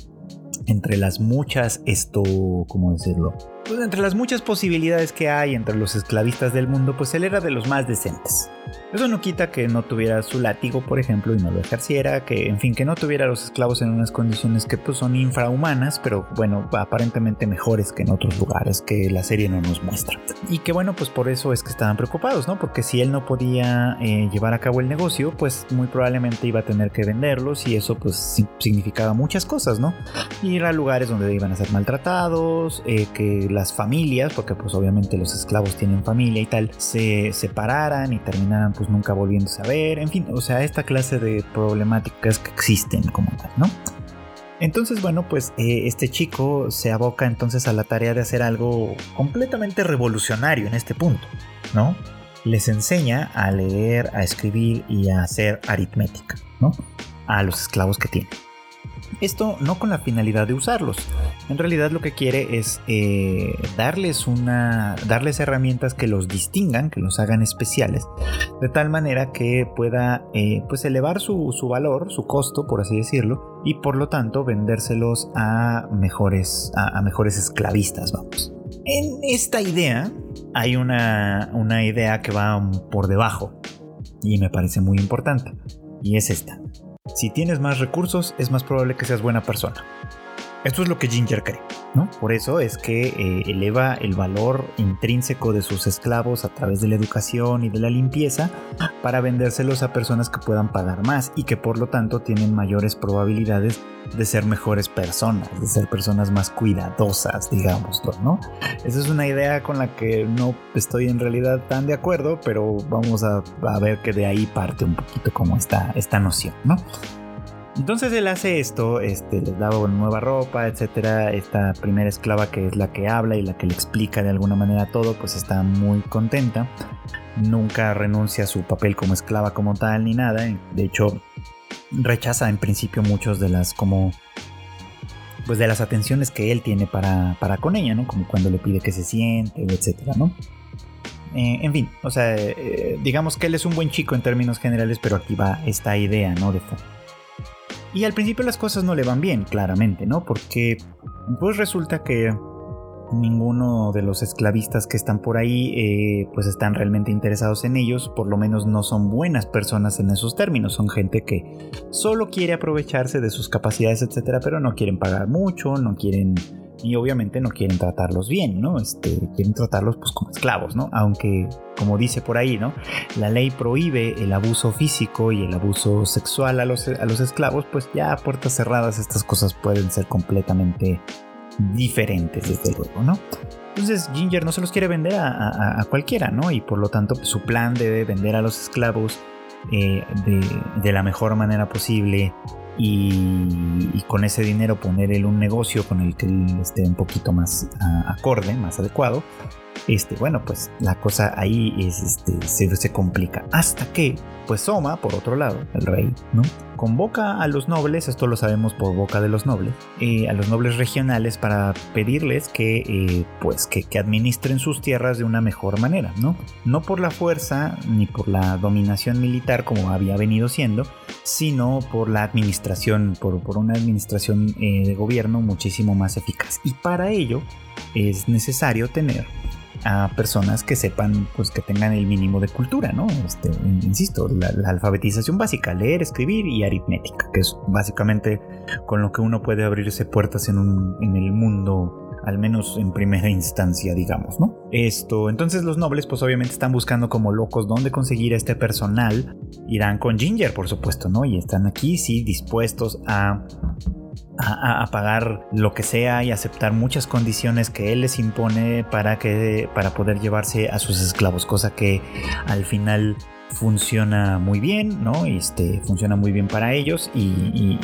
[0.67, 2.23] entre las muchas, esto,
[2.69, 3.35] ¿cómo decirlo?
[3.65, 7.41] Pues entre las muchas posibilidades que hay entre los esclavistas del mundo, pues él era
[7.41, 8.51] de los más decentes.
[8.93, 12.49] Eso no quita que no tuviera su látigo, por ejemplo, y no lo ejerciera, que
[12.49, 16.01] en fin, que no tuviera a los esclavos en unas condiciones que pues son infrahumanas,
[16.01, 20.19] pero bueno, aparentemente mejores que en otros lugares que la serie no nos muestra.
[20.49, 22.59] Y que bueno, pues por eso es que estaban preocupados, ¿no?
[22.59, 26.61] Porque si él no podía eh, llevar a cabo el negocio, pues muy probablemente iba
[26.61, 29.95] a tener que venderlos y eso pues significaba muchas cosas, ¿no?
[30.43, 35.17] Ir a lugares donde iban a ser maltratados, eh, que las familias, porque pues obviamente
[35.17, 39.99] los esclavos tienen familia y tal, se separaran y terminaran pues nunca volviéndose a ver,
[39.99, 43.71] en fin, o sea, esta clase de problemáticas que existen como tal, ¿no?
[44.59, 48.95] Entonces, bueno, pues eh, este chico se aboca entonces a la tarea de hacer algo
[49.19, 51.27] completamente revolucionario en este punto,
[51.75, 51.95] ¿no?
[52.47, 56.73] Les enseña a leer, a escribir y a hacer aritmética, ¿no?
[57.27, 58.31] A los esclavos que tiene.
[59.21, 60.97] Esto no con la finalidad de usarlos.
[61.49, 64.97] En realidad lo que quiere es eh, darles una.
[65.07, 68.07] darles herramientas que los distingan, que los hagan especiales.
[68.61, 73.63] De tal manera que pueda eh, pues elevar su, valor, su costo, por así decirlo.
[73.65, 76.73] Y por lo tanto vendérselos a mejores.
[76.77, 78.53] a, mejores esclavistas, vamos.
[78.85, 80.11] En esta idea
[80.55, 83.61] hay una, una idea que va por debajo.
[84.23, 85.53] Y me parece muy importante.
[86.03, 86.60] Y es esta.
[87.15, 89.85] Si tienes más recursos, es más probable que seas buena persona.
[90.63, 91.63] Esto es lo que Ginger cree,
[91.95, 92.11] ¿no?
[92.21, 96.89] Por eso es que eh, eleva el valor intrínseco de sus esclavos a través de
[96.89, 98.51] la educación y de la limpieza
[99.03, 102.95] para vendérselos a personas que puedan pagar más y que por lo tanto tienen mayores
[102.95, 103.81] probabilidades
[104.15, 108.39] de ser mejores personas, de ser personas más cuidadosas, digámoslo, ¿no?
[108.85, 112.77] Esa es una idea con la que no estoy en realidad tan de acuerdo, pero
[112.91, 116.77] vamos a, a ver que de ahí parte un poquito como esta, esta noción, ¿no?
[117.77, 121.33] Entonces él hace esto, este, les da nueva ropa, etcétera.
[121.33, 124.57] Esta primera esclava que es la que habla y la que le explica de alguna
[124.57, 126.69] manera todo, pues está muy contenta.
[127.37, 130.47] Nunca renuncia a su papel como esclava como tal ni nada.
[130.73, 131.21] De hecho,
[131.93, 134.13] rechaza en principio muchos de las como
[135.47, 138.07] pues de las atenciones que él tiene para, para con ella, ¿no?
[138.07, 140.33] Como cuando le pide que se siente, etcétera, ¿no?
[141.35, 144.59] Eh, en fin, o sea, eh, digamos que él es un buen chico en términos
[144.59, 146.53] generales, pero aquí va esta idea, ¿no?
[146.53, 146.61] De
[147.93, 150.25] y al principio las cosas no le van bien, claramente, ¿no?
[150.25, 150.79] Porque
[151.39, 152.35] pues resulta que
[153.13, 158.11] ninguno de los esclavistas que están por ahí eh, pues están realmente interesados en ellos,
[158.15, 162.53] por lo menos no son buenas personas en esos términos, son gente que solo quiere
[162.53, 166.35] aprovecharse de sus capacidades, etcétera, pero no quieren pagar mucho, no quieren
[166.83, 168.79] y obviamente no quieren tratarlos bien, ¿no?
[168.79, 170.89] Este, quieren tratarlos pues como esclavos, ¿no?
[170.93, 172.73] Aunque, como dice por ahí, ¿no?
[173.17, 177.65] La ley prohíbe el abuso físico y el abuso sexual a los, a los esclavos,
[177.71, 181.01] pues ya a puertas cerradas estas cosas pueden ser completamente
[181.75, 183.19] diferentes, desde luego, ¿no?
[183.71, 186.51] Entonces Ginger no se los quiere vender a, cualquiera, ¿no?
[186.51, 189.19] Y por lo tanto pues, su plan debe vender a los esclavos
[189.73, 190.41] eh, de,
[190.83, 192.33] de, la mejor manera posible
[192.79, 197.69] y, con ese dinero poner un negocio con el que él esté un poquito más
[198.07, 199.23] acorde, más adecuado,
[199.89, 203.45] este, bueno, pues la cosa ahí es, este, se, complica.
[203.53, 204.17] Hasta que,
[204.47, 206.43] pues Soma, por otro lado, el rey, ¿no?
[206.77, 210.49] Convoca a los nobles, esto lo sabemos por boca de los nobles, eh, a los
[210.49, 216.15] nobles regionales para pedirles que, eh, pues, que, administren sus tierras de una mejor manera,
[216.17, 216.37] ¿no?
[216.65, 220.85] No por la fuerza ni por la dominación militar como había venido siendo,
[221.23, 226.61] sino por la administración, por, por una administración eh, de gobierno muchísimo más eficaz.
[226.65, 227.43] Y para ello
[227.95, 229.27] es necesario tener
[229.85, 233.07] a personas que sepan, pues que tengan el mínimo de cultura, ¿no?
[233.27, 233.51] Este,
[233.83, 238.41] insisto, la, alfabetización básica, leer, escribir y aritmética, que es básicamente
[238.87, 242.93] con lo que uno puede abrirse puertas en, un, en el mundo al menos en
[242.93, 244.69] primera instancia, digamos, ¿no?
[244.73, 249.39] Esto, entonces los nobles pues obviamente están buscando como locos dónde conseguir este personal.
[249.69, 251.25] Irán con Ginger, por supuesto, ¿no?
[251.25, 253.45] Y están aquí, sí, dispuestos a
[254.39, 259.69] a, pagar lo que sea y aceptar muchas condiciones que él les impone para que
[259.75, 262.01] para poder llevarse a sus esclavos, cosa que
[262.47, 263.17] al final
[263.51, 265.27] funciona muy bien, ¿no?
[265.27, 267.79] Este, funciona muy bien para ellos y,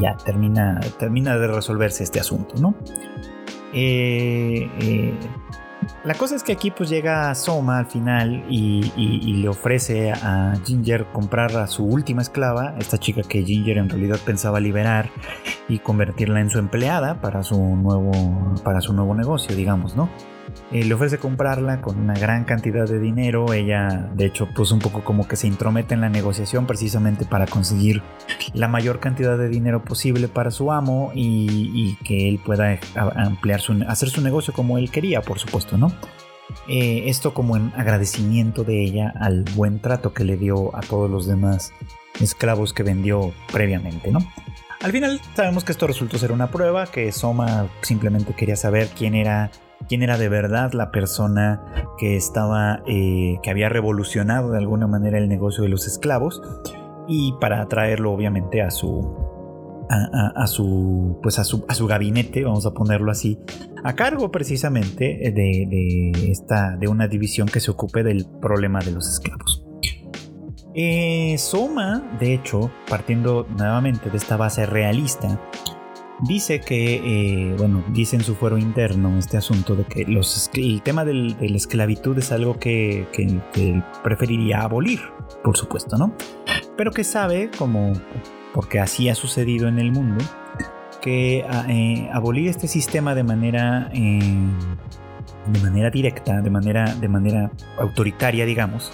[0.00, 2.74] ya termina, termina de resolverse este asunto, ¿no?
[3.72, 5.14] Eh, eh,
[6.04, 11.06] la cosa es que aquí pues llega Soma al final y, le ofrece a Ginger
[11.12, 15.10] comprar a su última esclava, esta chica que Ginger en realidad pensaba liberar
[15.68, 18.12] y convertirla en su empleada para su nuevo,
[18.64, 20.08] para su nuevo negocio, digamos, ¿no?
[20.72, 23.52] Eh, le ofrece comprarla con una gran cantidad de dinero.
[23.52, 27.46] Ella, de hecho, pues un poco como que se intromete en la negociación precisamente para
[27.46, 28.02] conseguir
[28.52, 33.84] la mayor cantidad de dinero posible para su amo y, que él pueda ampliar su,
[33.88, 35.92] hacer su negocio como él quería, por supuesto, ¿no?
[36.68, 41.10] Eh, esto como en agradecimiento de ella al buen trato que le dio a todos
[41.10, 41.72] los demás
[42.20, 44.18] esclavos que vendió previamente, ¿no?
[44.82, 49.14] Al final sabemos que esto resultó ser una prueba, que Soma simplemente quería saber quién
[49.14, 49.50] era
[49.88, 51.64] quién era de verdad la persona
[51.98, 56.42] que estaba, eh, que había revolucionado de alguna manera el negocio de los esclavos
[57.08, 59.26] y para atraerlo obviamente a su,
[59.88, 63.38] a, su, pues a su, a su gabinete, vamos a ponerlo así,
[63.84, 68.92] a cargo precisamente de, de, esta, de una división que se ocupe del problema de
[68.92, 69.64] los esclavos.
[70.74, 75.40] Eh, Soma, de hecho, partiendo nuevamente de esta base realista,
[76.20, 80.82] dice que, eh, bueno, dice en su fuero interno este asunto de que los, el
[80.82, 83.06] tema de la esclavitud es algo que,
[84.02, 85.00] preferiría abolir,
[85.42, 86.14] por supuesto, ¿no?
[86.76, 87.92] Pero que sabe, como
[88.52, 90.24] porque así ha sucedido en el mundo,
[91.00, 94.18] que ah, eh, abolir este sistema de manera, eh,
[95.46, 98.92] de manera directa, de manera, de manera autoritaria, digamos,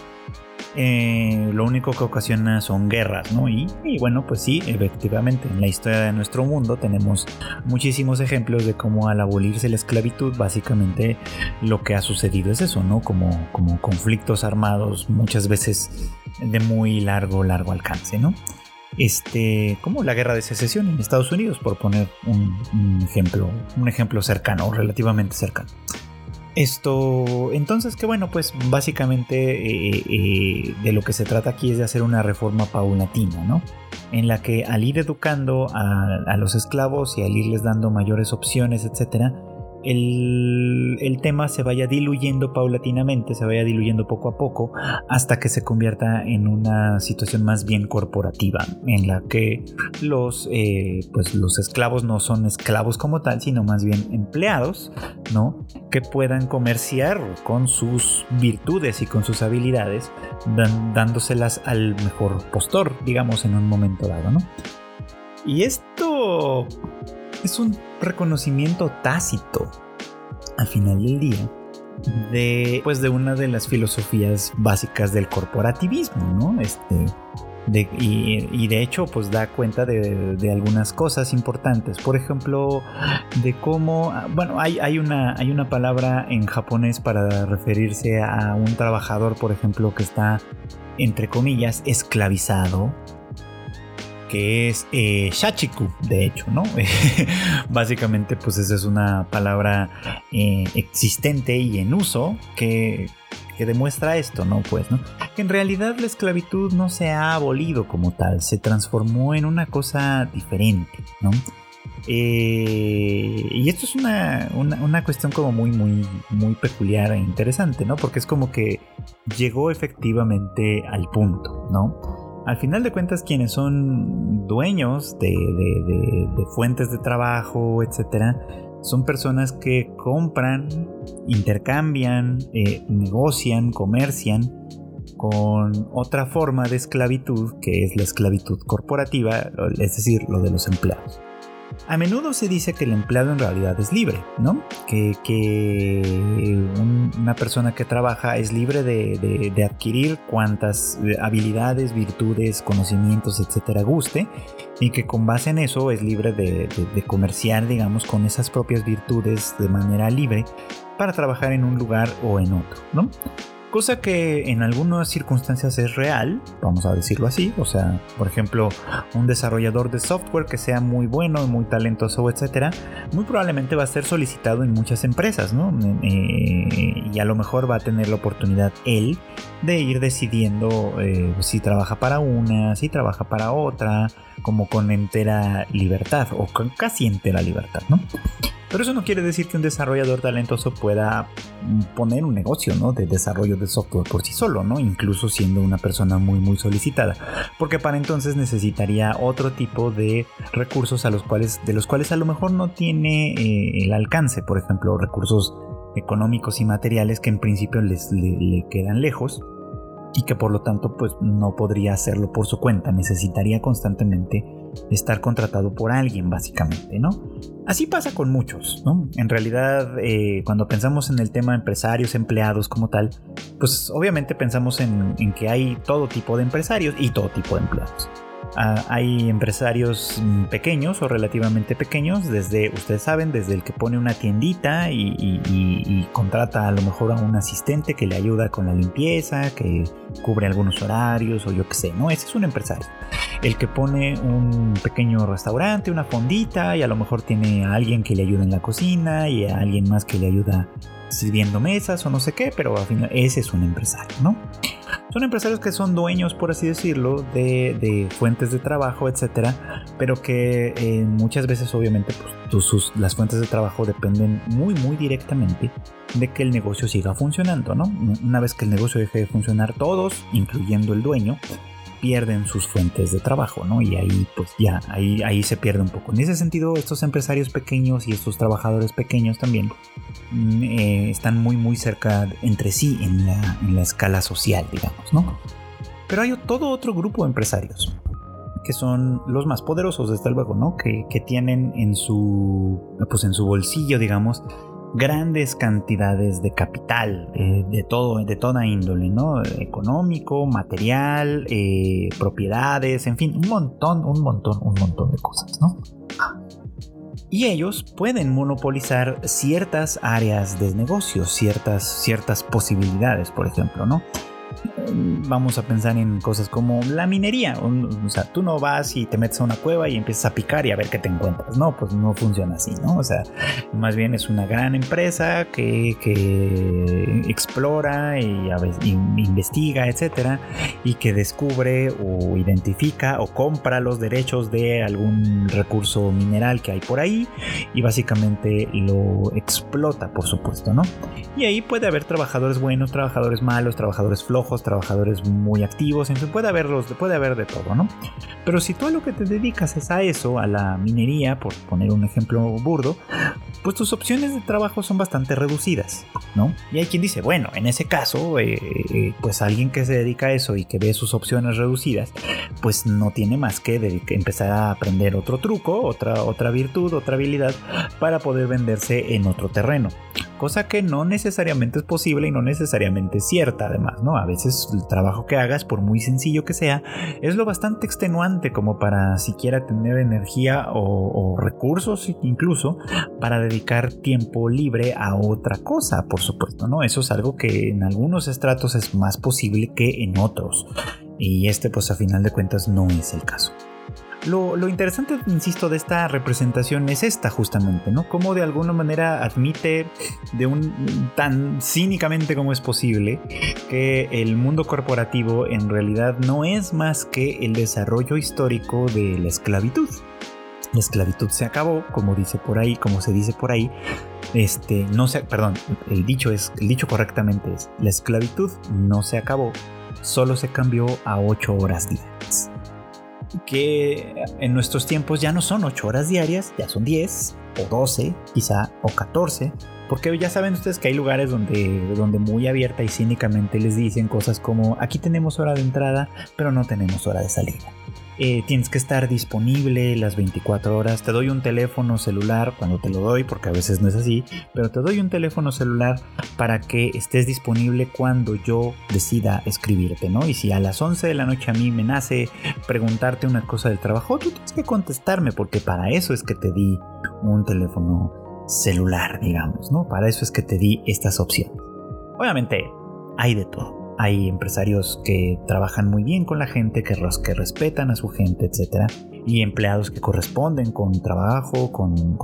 [0.77, 3.49] eh, lo único que ocasiona son guerras, ¿no?
[3.49, 3.67] Y,
[3.99, 7.27] bueno, pues sí, efectivamente, en la historia de nuestro mundo tenemos
[7.65, 11.17] muchísimos ejemplos de cómo al abolirse la esclavitud, básicamente
[11.61, 13.01] lo que ha sucedido es eso, ¿no?
[13.01, 16.11] Como, como conflictos armados, muchas veces
[16.41, 18.35] de muy largo, largo alcance, ¿no?
[18.99, 24.23] este, como la guerra de secesión en Estados Unidos, por poner un, ejemplo, un ejemplo
[24.23, 25.71] cercano, relativamente cercano.
[26.55, 31.79] Esto, entonces, que bueno, pues básicamente eh, eh, de lo que se trata aquí es
[31.79, 33.63] de hacer una reforma paulatina, ¿no?
[34.13, 38.35] En la que al ir educando a, a los esclavos y al irles dando mayores
[38.35, 39.33] opciones, etcétera,
[39.85, 44.73] el, tema se vaya diluyendo paulatinamente, se vaya diluyendo poco a poco,
[45.09, 49.65] hasta que se convierta en una situación más bien corporativa, en la que
[50.01, 54.93] los, eh, pues los esclavos no son esclavos como tal, sino más bien empleados,
[55.33, 55.65] ¿no?
[55.91, 60.11] Que puedan comerciar con sus virtudes y con sus habilidades,
[60.95, 64.41] dándoselas al mejor postor, digamos, en un momento dado, ¿no?
[65.45, 66.67] Y esto
[67.43, 69.71] es un reconocimiento tácito
[70.59, 71.51] al final del día
[72.31, 76.61] de pues de una de las filosofías básicas del corporativismo, ¿no?
[76.61, 77.07] Este
[77.73, 82.83] y, de hecho pues da cuenta de, algunas cosas importantes por ejemplo
[83.43, 88.77] de cómo bueno hay, hay, una, hay una palabra en japonés para referirse a un
[88.77, 90.41] trabajador por ejemplo que está
[90.99, 92.93] entre comillas esclavizado
[94.33, 96.63] que es eh, shachiku, de hecho, ¿no?
[97.69, 103.11] Básicamente, pues esa es una palabra eh, existente y en uso que,
[103.59, 104.61] demuestra esto, ¿no?
[104.69, 104.99] Pues, ¿no?
[105.37, 109.67] Que en realidad la esclavitud no se ha abolido como tal, se transformó en una
[109.67, 111.31] cosa diferente, ¿no?
[112.09, 117.95] Eh, y esto es una, una, cuestión como muy, muy, muy peculiar e interesante, ¿no?
[117.95, 118.81] Porque es como que
[119.39, 122.22] llegó efectivamente al punto, ¿no?
[122.47, 125.35] Al final de cuentas quienes son dueños de,
[126.55, 128.39] fuentes de trabajo, etcétera,
[128.83, 130.69] son personas que compran,
[131.29, 134.43] intercambian, eh, negocian, comercian
[135.17, 140.67] con otra forma de esclavitud que es la esclavitud corporativa, es decir, lo de los
[140.67, 141.21] empleados.
[141.89, 144.63] A menudo se dice que el empleado en realidad es libre, ¿no?
[144.87, 145.13] Que,
[146.81, 154.29] una persona que trabaja es libre de, adquirir cuantas habilidades, virtudes, conocimientos, etcétera, guste,
[154.81, 158.85] y que con base en eso es libre de, de comerciar, digamos, con esas propias
[158.85, 160.45] virtudes de manera libre
[160.99, 163.11] para trabajar en un lugar o en otro, ¿no?
[163.73, 168.69] Cosa que en algunas circunstancias es real, vamos a decirlo así, o sea, por ejemplo,
[169.15, 172.71] un desarrollador de software que sea muy bueno, muy talentoso, etcétera,
[173.13, 175.73] muy probablemente va a ser solicitado en muchas empresas, ¿no?
[176.03, 179.19] Eh, y a lo mejor va a tener la oportunidad él
[179.63, 184.09] de ir decidiendo eh, si trabaja para una, si trabaja para otra,
[184.43, 187.99] como con entera libertad o con casi entera libertad, ¿no?
[188.73, 191.29] Pero eso no quiere decir que un desarrollador talentoso pueda
[191.95, 192.93] poner un negocio ¿no?
[192.93, 194.81] de desarrollo de software por sí solo, ¿no?
[194.81, 197.15] incluso siendo una persona muy muy solicitada,
[197.59, 202.17] porque para entonces necesitaría otro tipo de recursos a los cuales, de los cuales a
[202.17, 205.55] lo mejor no tiene eh, el alcance, por ejemplo, recursos
[205.95, 209.43] económicos y materiales que en principio les, le quedan lejos
[210.15, 215.21] y que por lo tanto pues no podría hacerlo por su cuenta, necesitaría constantemente estar
[215.21, 217.11] contratado por alguien básicamente, ¿no?
[217.67, 219.09] Así pasa con muchos, ¿no?
[219.17, 223.11] En realidad eh, cuando pensamos en el tema empresarios, empleados como tal,
[223.59, 228.09] pues obviamente pensamos en que hay todo tipo de empresarios y todo tipo de empleados.
[228.55, 233.97] Ah, hay empresarios mm, pequeños o relativamente pequeños, desde, ustedes saben, desde el que pone
[233.97, 238.75] una tiendita y, contrata a lo mejor a un asistente que le ayuda con la
[238.75, 239.85] limpieza, que
[240.23, 242.11] cubre algunos horarios o yo qué sé, ¿no?
[242.11, 242.87] Ese es un empresario.
[243.43, 248.03] El que pone un pequeño restaurante, una fondita y a lo mejor tiene a alguien
[248.03, 250.69] que le ayuda en la cocina y a alguien más que le ayuda
[251.09, 254.37] sirviendo mesas o no sé qué, pero al final ese es un empresario, ¿no?
[255.13, 260.75] Son empresarios que son dueños, por así decirlo, de, fuentes de trabajo, etcétera, pero que
[260.77, 262.15] eh, muchas veces, obviamente,
[262.51, 265.71] pues, las fuentes de trabajo dependen muy, muy directamente
[266.15, 267.85] de que el negocio siga funcionando, ¿no?
[268.23, 271.39] Una vez que el negocio deje de funcionar, todos, incluyendo el dueño,
[272.03, 273.81] pierden sus fuentes de trabajo, ¿no?
[273.81, 276.13] Y ahí, pues ya, ahí, ahí se pierde un poco.
[276.13, 279.71] En ese sentido, estos empresarios pequeños y estos trabajadores pequeños también
[280.33, 285.39] mm, eh, están muy, muy cerca entre sí en la, escala social, digamos, ¿no?
[286.09, 287.97] Pero hay todo otro grupo de empresarios
[288.65, 290.77] que son los más poderosos, desde luego, ¿no?
[290.77, 294.43] Que, que tienen en su, pues en su bolsillo, digamos,
[294.95, 303.07] grandes cantidades de capital eh, de todo de toda índole no económico material eh, propiedades
[303.07, 305.79] en fin un montón un montón un montón de cosas no
[307.31, 314.03] y ellos pueden monopolizar ciertas áreas de negocio ciertas ciertas posibilidades por ejemplo no
[315.29, 317.55] vamos a pensar en cosas como la minería.
[317.61, 320.67] O sea, tú no vas y te metes a una cueva y empiezas a picar
[320.67, 321.57] y a ver qué te encuentras.
[321.57, 322.99] No, pues no funciona así, ¿no?
[322.99, 323.23] O sea,
[323.73, 328.51] más bien es una gran empresa que, que explora y,
[329.17, 330.41] investiga, etcétera,
[330.85, 336.81] y que descubre o identifica o compra los derechos de algún recurso mineral que hay
[336.81, 337.29] por ahí
[337.75, 340.83] y básicamente lo explota, por supuesto, ¿no?
[341.37, 346.29] Y ahí puede haber trabajadores buenos, trabajadores malos, trabajadores flojos, trabajadores muy activos, en fin,
[346.29, 347.89] puede haberlos, puede haber de todo, ¿no?
[348.45, 351.55] Pero si tú a lo que te dedicas es a eso, a la minería, por
[351.69, 352.97] poner un ejemplo burdo,
[353.63, 356.53] pues tus opciones de trabajo son bastante reducidas, ¿no?
[356.73, 358.59] Y hay quien dice, bueno, en ese caso, eh,
[358.93, 362.13] eh, pues alguien que se dedica a eso y que ve sus opciones reducidas,
[362.61, 367.55] pues no tiene más que, empezar a aprender otro truco, otra, otra virtud, otra habilidad
[368.01, 369.89] para poder venderse en otro terreno
[370.43, 374.17] cosa que no necesariamente es posible y no necesariamente cierta además, ¿no?
[374.17, 376.83] A veces el trabajo que hagas, por muy sencillo que sea,
[377.21, 382.79] es lo bastante extenuante como para siquiera tener energía o, recursos incluso
[383.21, 386.83] para dedicar tiempo libre a otra cosa, por supuesto, ¿no?
[386.83, 390.67] Eso es algo que en algunos estratos es más posible que en otros.
[391.19, 393.53] Y este pues a final de cuentas no es el caso.
[394.27, 398.09] Lo, interesante, insisto, de esta representación es esta justamente, ¿no?
[398.09, 399.89] Cómo de alguna manera admite
[400.33, 403.21] de un tan cínicamente como es posible
[403.69, 409.27] que el mundo corporativo en realidad no es más que el desarrollo histórico de la
[409.27, 409.89] esclavitud.
[410.73, 413.73] La esclavitud se acabó, como dice por ahí, como se dice por ahí.
[414.35, 415.55] Este, no se, perdón,
[415.91, 419.53] el dicho es, el dicho correctamente es, la esclavitud no se acabó,
[420.01, 422.53] solo se cambió a 8 horas diarias
[423.47, 428.15] que en nuestros tiempos ya no son 8 horas diarias, ya son 10 o 12
[428.35, 429.53] quizá o 14,
[429.89, 434.09] porque ya saben ustedes que hay lugares donde, donde muy abierta y cínicamente les dicen
[434.09, 437.73] cosas como aquí tenemos hora de entrada, pero no tenemos hora de salida.
[438.25, 441.03] Eh, tienes que estar disponible las 24 horas.
[441.03, 444.23] Te doy un teléfono celular cuando te lo doy, porque a veces no es así,
[444.55, 445.97] pero te doy un teléfono celular
[446.37, 450.29] para que estés disponible cuando yo decida escribirte, ¿no?
[450.29, 452.29] Y si a las 11 de la noche a mí me nace
[452.69, 456.53] preguntarte una cosa del trabajo, tú tienes que contestarme, porque para eso es que te
[456.53, 456.79] di
[457.25, 458.13] un teléfono
[458.47, 459.89] celular, digamos, ¿no?
[459.89, 461.61] Para eso es que te di estas opciones.
[462.21, 462.71] Obviamente,
[463.19, 467.91] hay de todo hay empresarios que trabajan muy bien con la gente, que, que respetan
[467.91, 468.91] a su gente, etc.
[469.27, 472.17] Y empleados que corresponden con trabajo, con,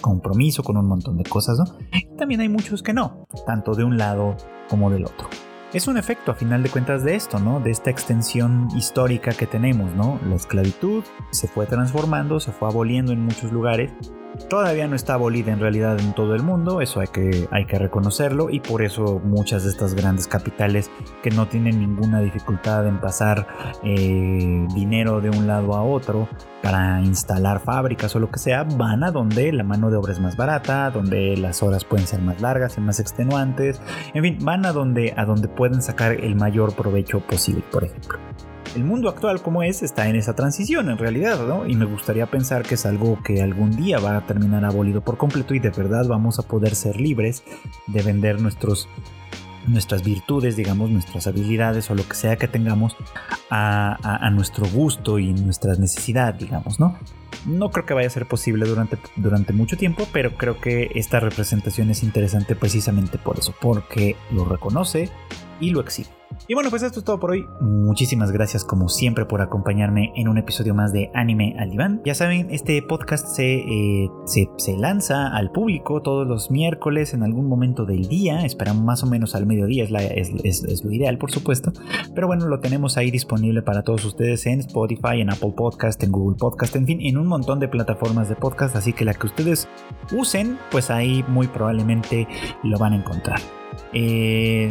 [0.00, 1.64] compromiso, con un montón de cosas, ¿no?
[1.92, 4.36] Y también hay muchos que no, tanto de un lado
[4.68, 5.28] como del otro.
[5.72, 7.60] Es un efecto a final de cuentas de esto, ¿no?
[7.60, 10.18] De esta extensión histórica que tenemos, ¿no?
[10.26, 13.92] La esclavitud se fue transformando, se fue aboliendo en muchos lugares
[14.48, 17.78] Todavía no está abolida en realidad en todo el mundo, eso hay que, hay que
[17.78, 20.90] reconocerlo y por eso muchas de estas grandes capitales
[21.22, 23.46] que no tienen ninguna dificultad en pasar
[23.82, 26.28] eh, dinero de un lado a otro
[26.66, 30.18] para instalar fábricas o lo que sea, van a donde la mano de obra es
[30.18, 33.80] más barata, donde las horas pueden ser más largas y más extenuantes,
[34.14, 38.18] en fin, van a donde, a donde pueden sacar el mayor provecho posible, por ejemplo
[38.74, 41.66] el mundo actual como es está en esa transición en realidad, ¿no?
[41.66, 45.16] Y me gustaría pensar que es algo que algún día va a terminar abolido por
[45.16, 47.42] completo y de verdad vamos a poder ser libres
[47.86, 48.86] de vender nuestros
[49.66, 52.96] nuestras virtudes, digamos, nuestras habilidades o lo que sea que tengamos
[53.50, 56.96] a, nuestro gusto y nuestra necesidad, digamos, ¿no?
[57.44, 61.20] No creo que vaya a ser posible durante, durante mucho tiempo, pero creo que esta
[61.20, 65.10] representación es interesante precisamente por eso, porque lo reconoce
[65.60, 66.15] y lo exhibe.
[66.48, 67.46] Y bueno, pues esto es todo por hoy.
[67.60, 72.02] Muchísimas gracias como siempre por acompañarme en un episodio más de Anime al Diván.
[72.04, 77.48] Ya saben, este podcast se, eh, se, lanza al público todos los miércoles en algún
[77.48, 78.44] momento del día.
[78.44, 81.72] Esperamos más o menos al mediodía, es, es, lo ideal por supuesto.
[82.14, 86.12] Pero bueno, lo tenemos ahí disponible para todos ustedes en Spotify, en Apple Podcast, en
[86.12, 88.76] Google Podcast, en fin, en un montón de plataformas de podcast.
[88.76, 89.68] Así que la que ustedes
[90.12, 92.28] usen, pues ahí muy probablemente
[92.62, 93.40] lo van a encontrar.
[93.92, 94.68] Eh,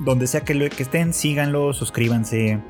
[0.00, 2.60] donde sea que, lo, que estén, síganlo, suscríbanse,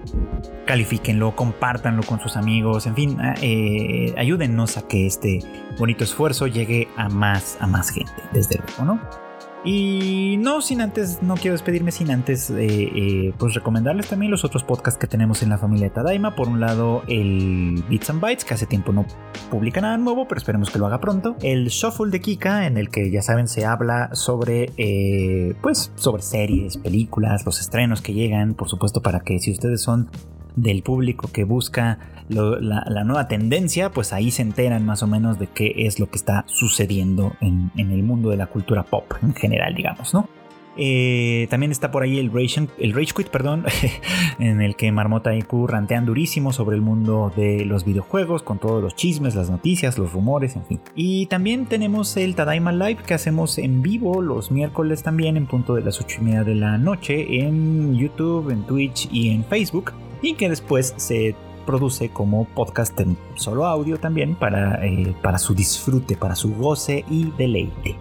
[0.67, 5.41] califíquenlo, compártanlo con sus amigos, en fin, ah, eh, ayúdennos a que este
[5.79, 9.24] bonito esfuerzo llegue a más, a más gente, desde luego, ¿no?
[9.65, 14.45] Y no sin antes, no quiero despedirme sin antes eh, eh, pues recomendarles también los
[14.45, 16.35] otros podcasts que tenemos en la familia Tadaima.
[16.35, 19.07] Por un lado, el Bits and Bytes, que hace tiempo no
[19.51, 21.37] publica nada nuevo, pero esperemos que lo haga pronto.
[21.41, 26.23] El Shuffle de Kika, en el que ya saben se habla sobre, eh, pues, sobre
[26.23, 30.11] series, películas, los estrenos que llegan, por supuesto, para que si ustedes son
[30.57, 31.99] del público que busca
[32.29, 36.17] la, nueva tendencia, pues ahí se enteran más o menos de qué es lo que
[36.17, 40.29] está sucediendo en, el mundo de la cultura pop en general, digamos, ¿no?
[40.77, 43.65] Eh, también está por ahí el Rage, el Rage Quit, perdón,
[44.41, 48.59] en el que Marmota y Q rantean durísimo sobre el mundo de los videojuegos, con
[48.59, 50.81] todos los chismes, las noticias, los rumores, en fin.
[50.97, 55.77] Y también tenemos el Tadaima Live que hacemos en vivo los miércoles también en punto
[55.77, 59.93] de las 8 y media de la noche en YouTube, en Twitch y en Facebook.
[60.25, 65.55] Y que después se produce como podcast en solo audio también para, eh, para su
[65.55, 67.97] disfrute, para su goce y deleite.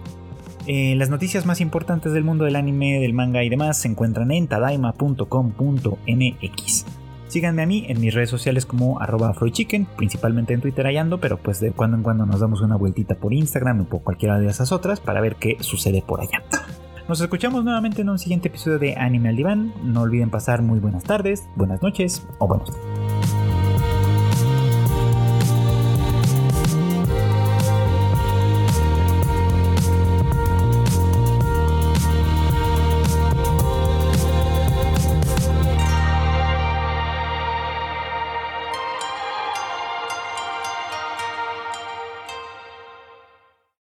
[0.66, 4.30] Eh, las noticias más importantes del mundo del anime, del manga y demás se encuentran
[4.30, 6.86] en tadaima.com.mx.
[7.28, 11.36] Síganme a mí en mis redes sociales como arroba chicken, principalmente en Twitter hallando, pero
[11.36, 14.46] pues de cuando en cuando nos damos una vueltita por Instagram o por cualquiera de
[14.46, 16.42] esas otras para ver qué sucede por allá.
[17.08, 19.74] Nos escuchamos nuevamente en un siguiente episodio de Anime al Diván.
[19.82, 23.53] No olviden pasar muy buenas tardes, buenas noches o buenos días.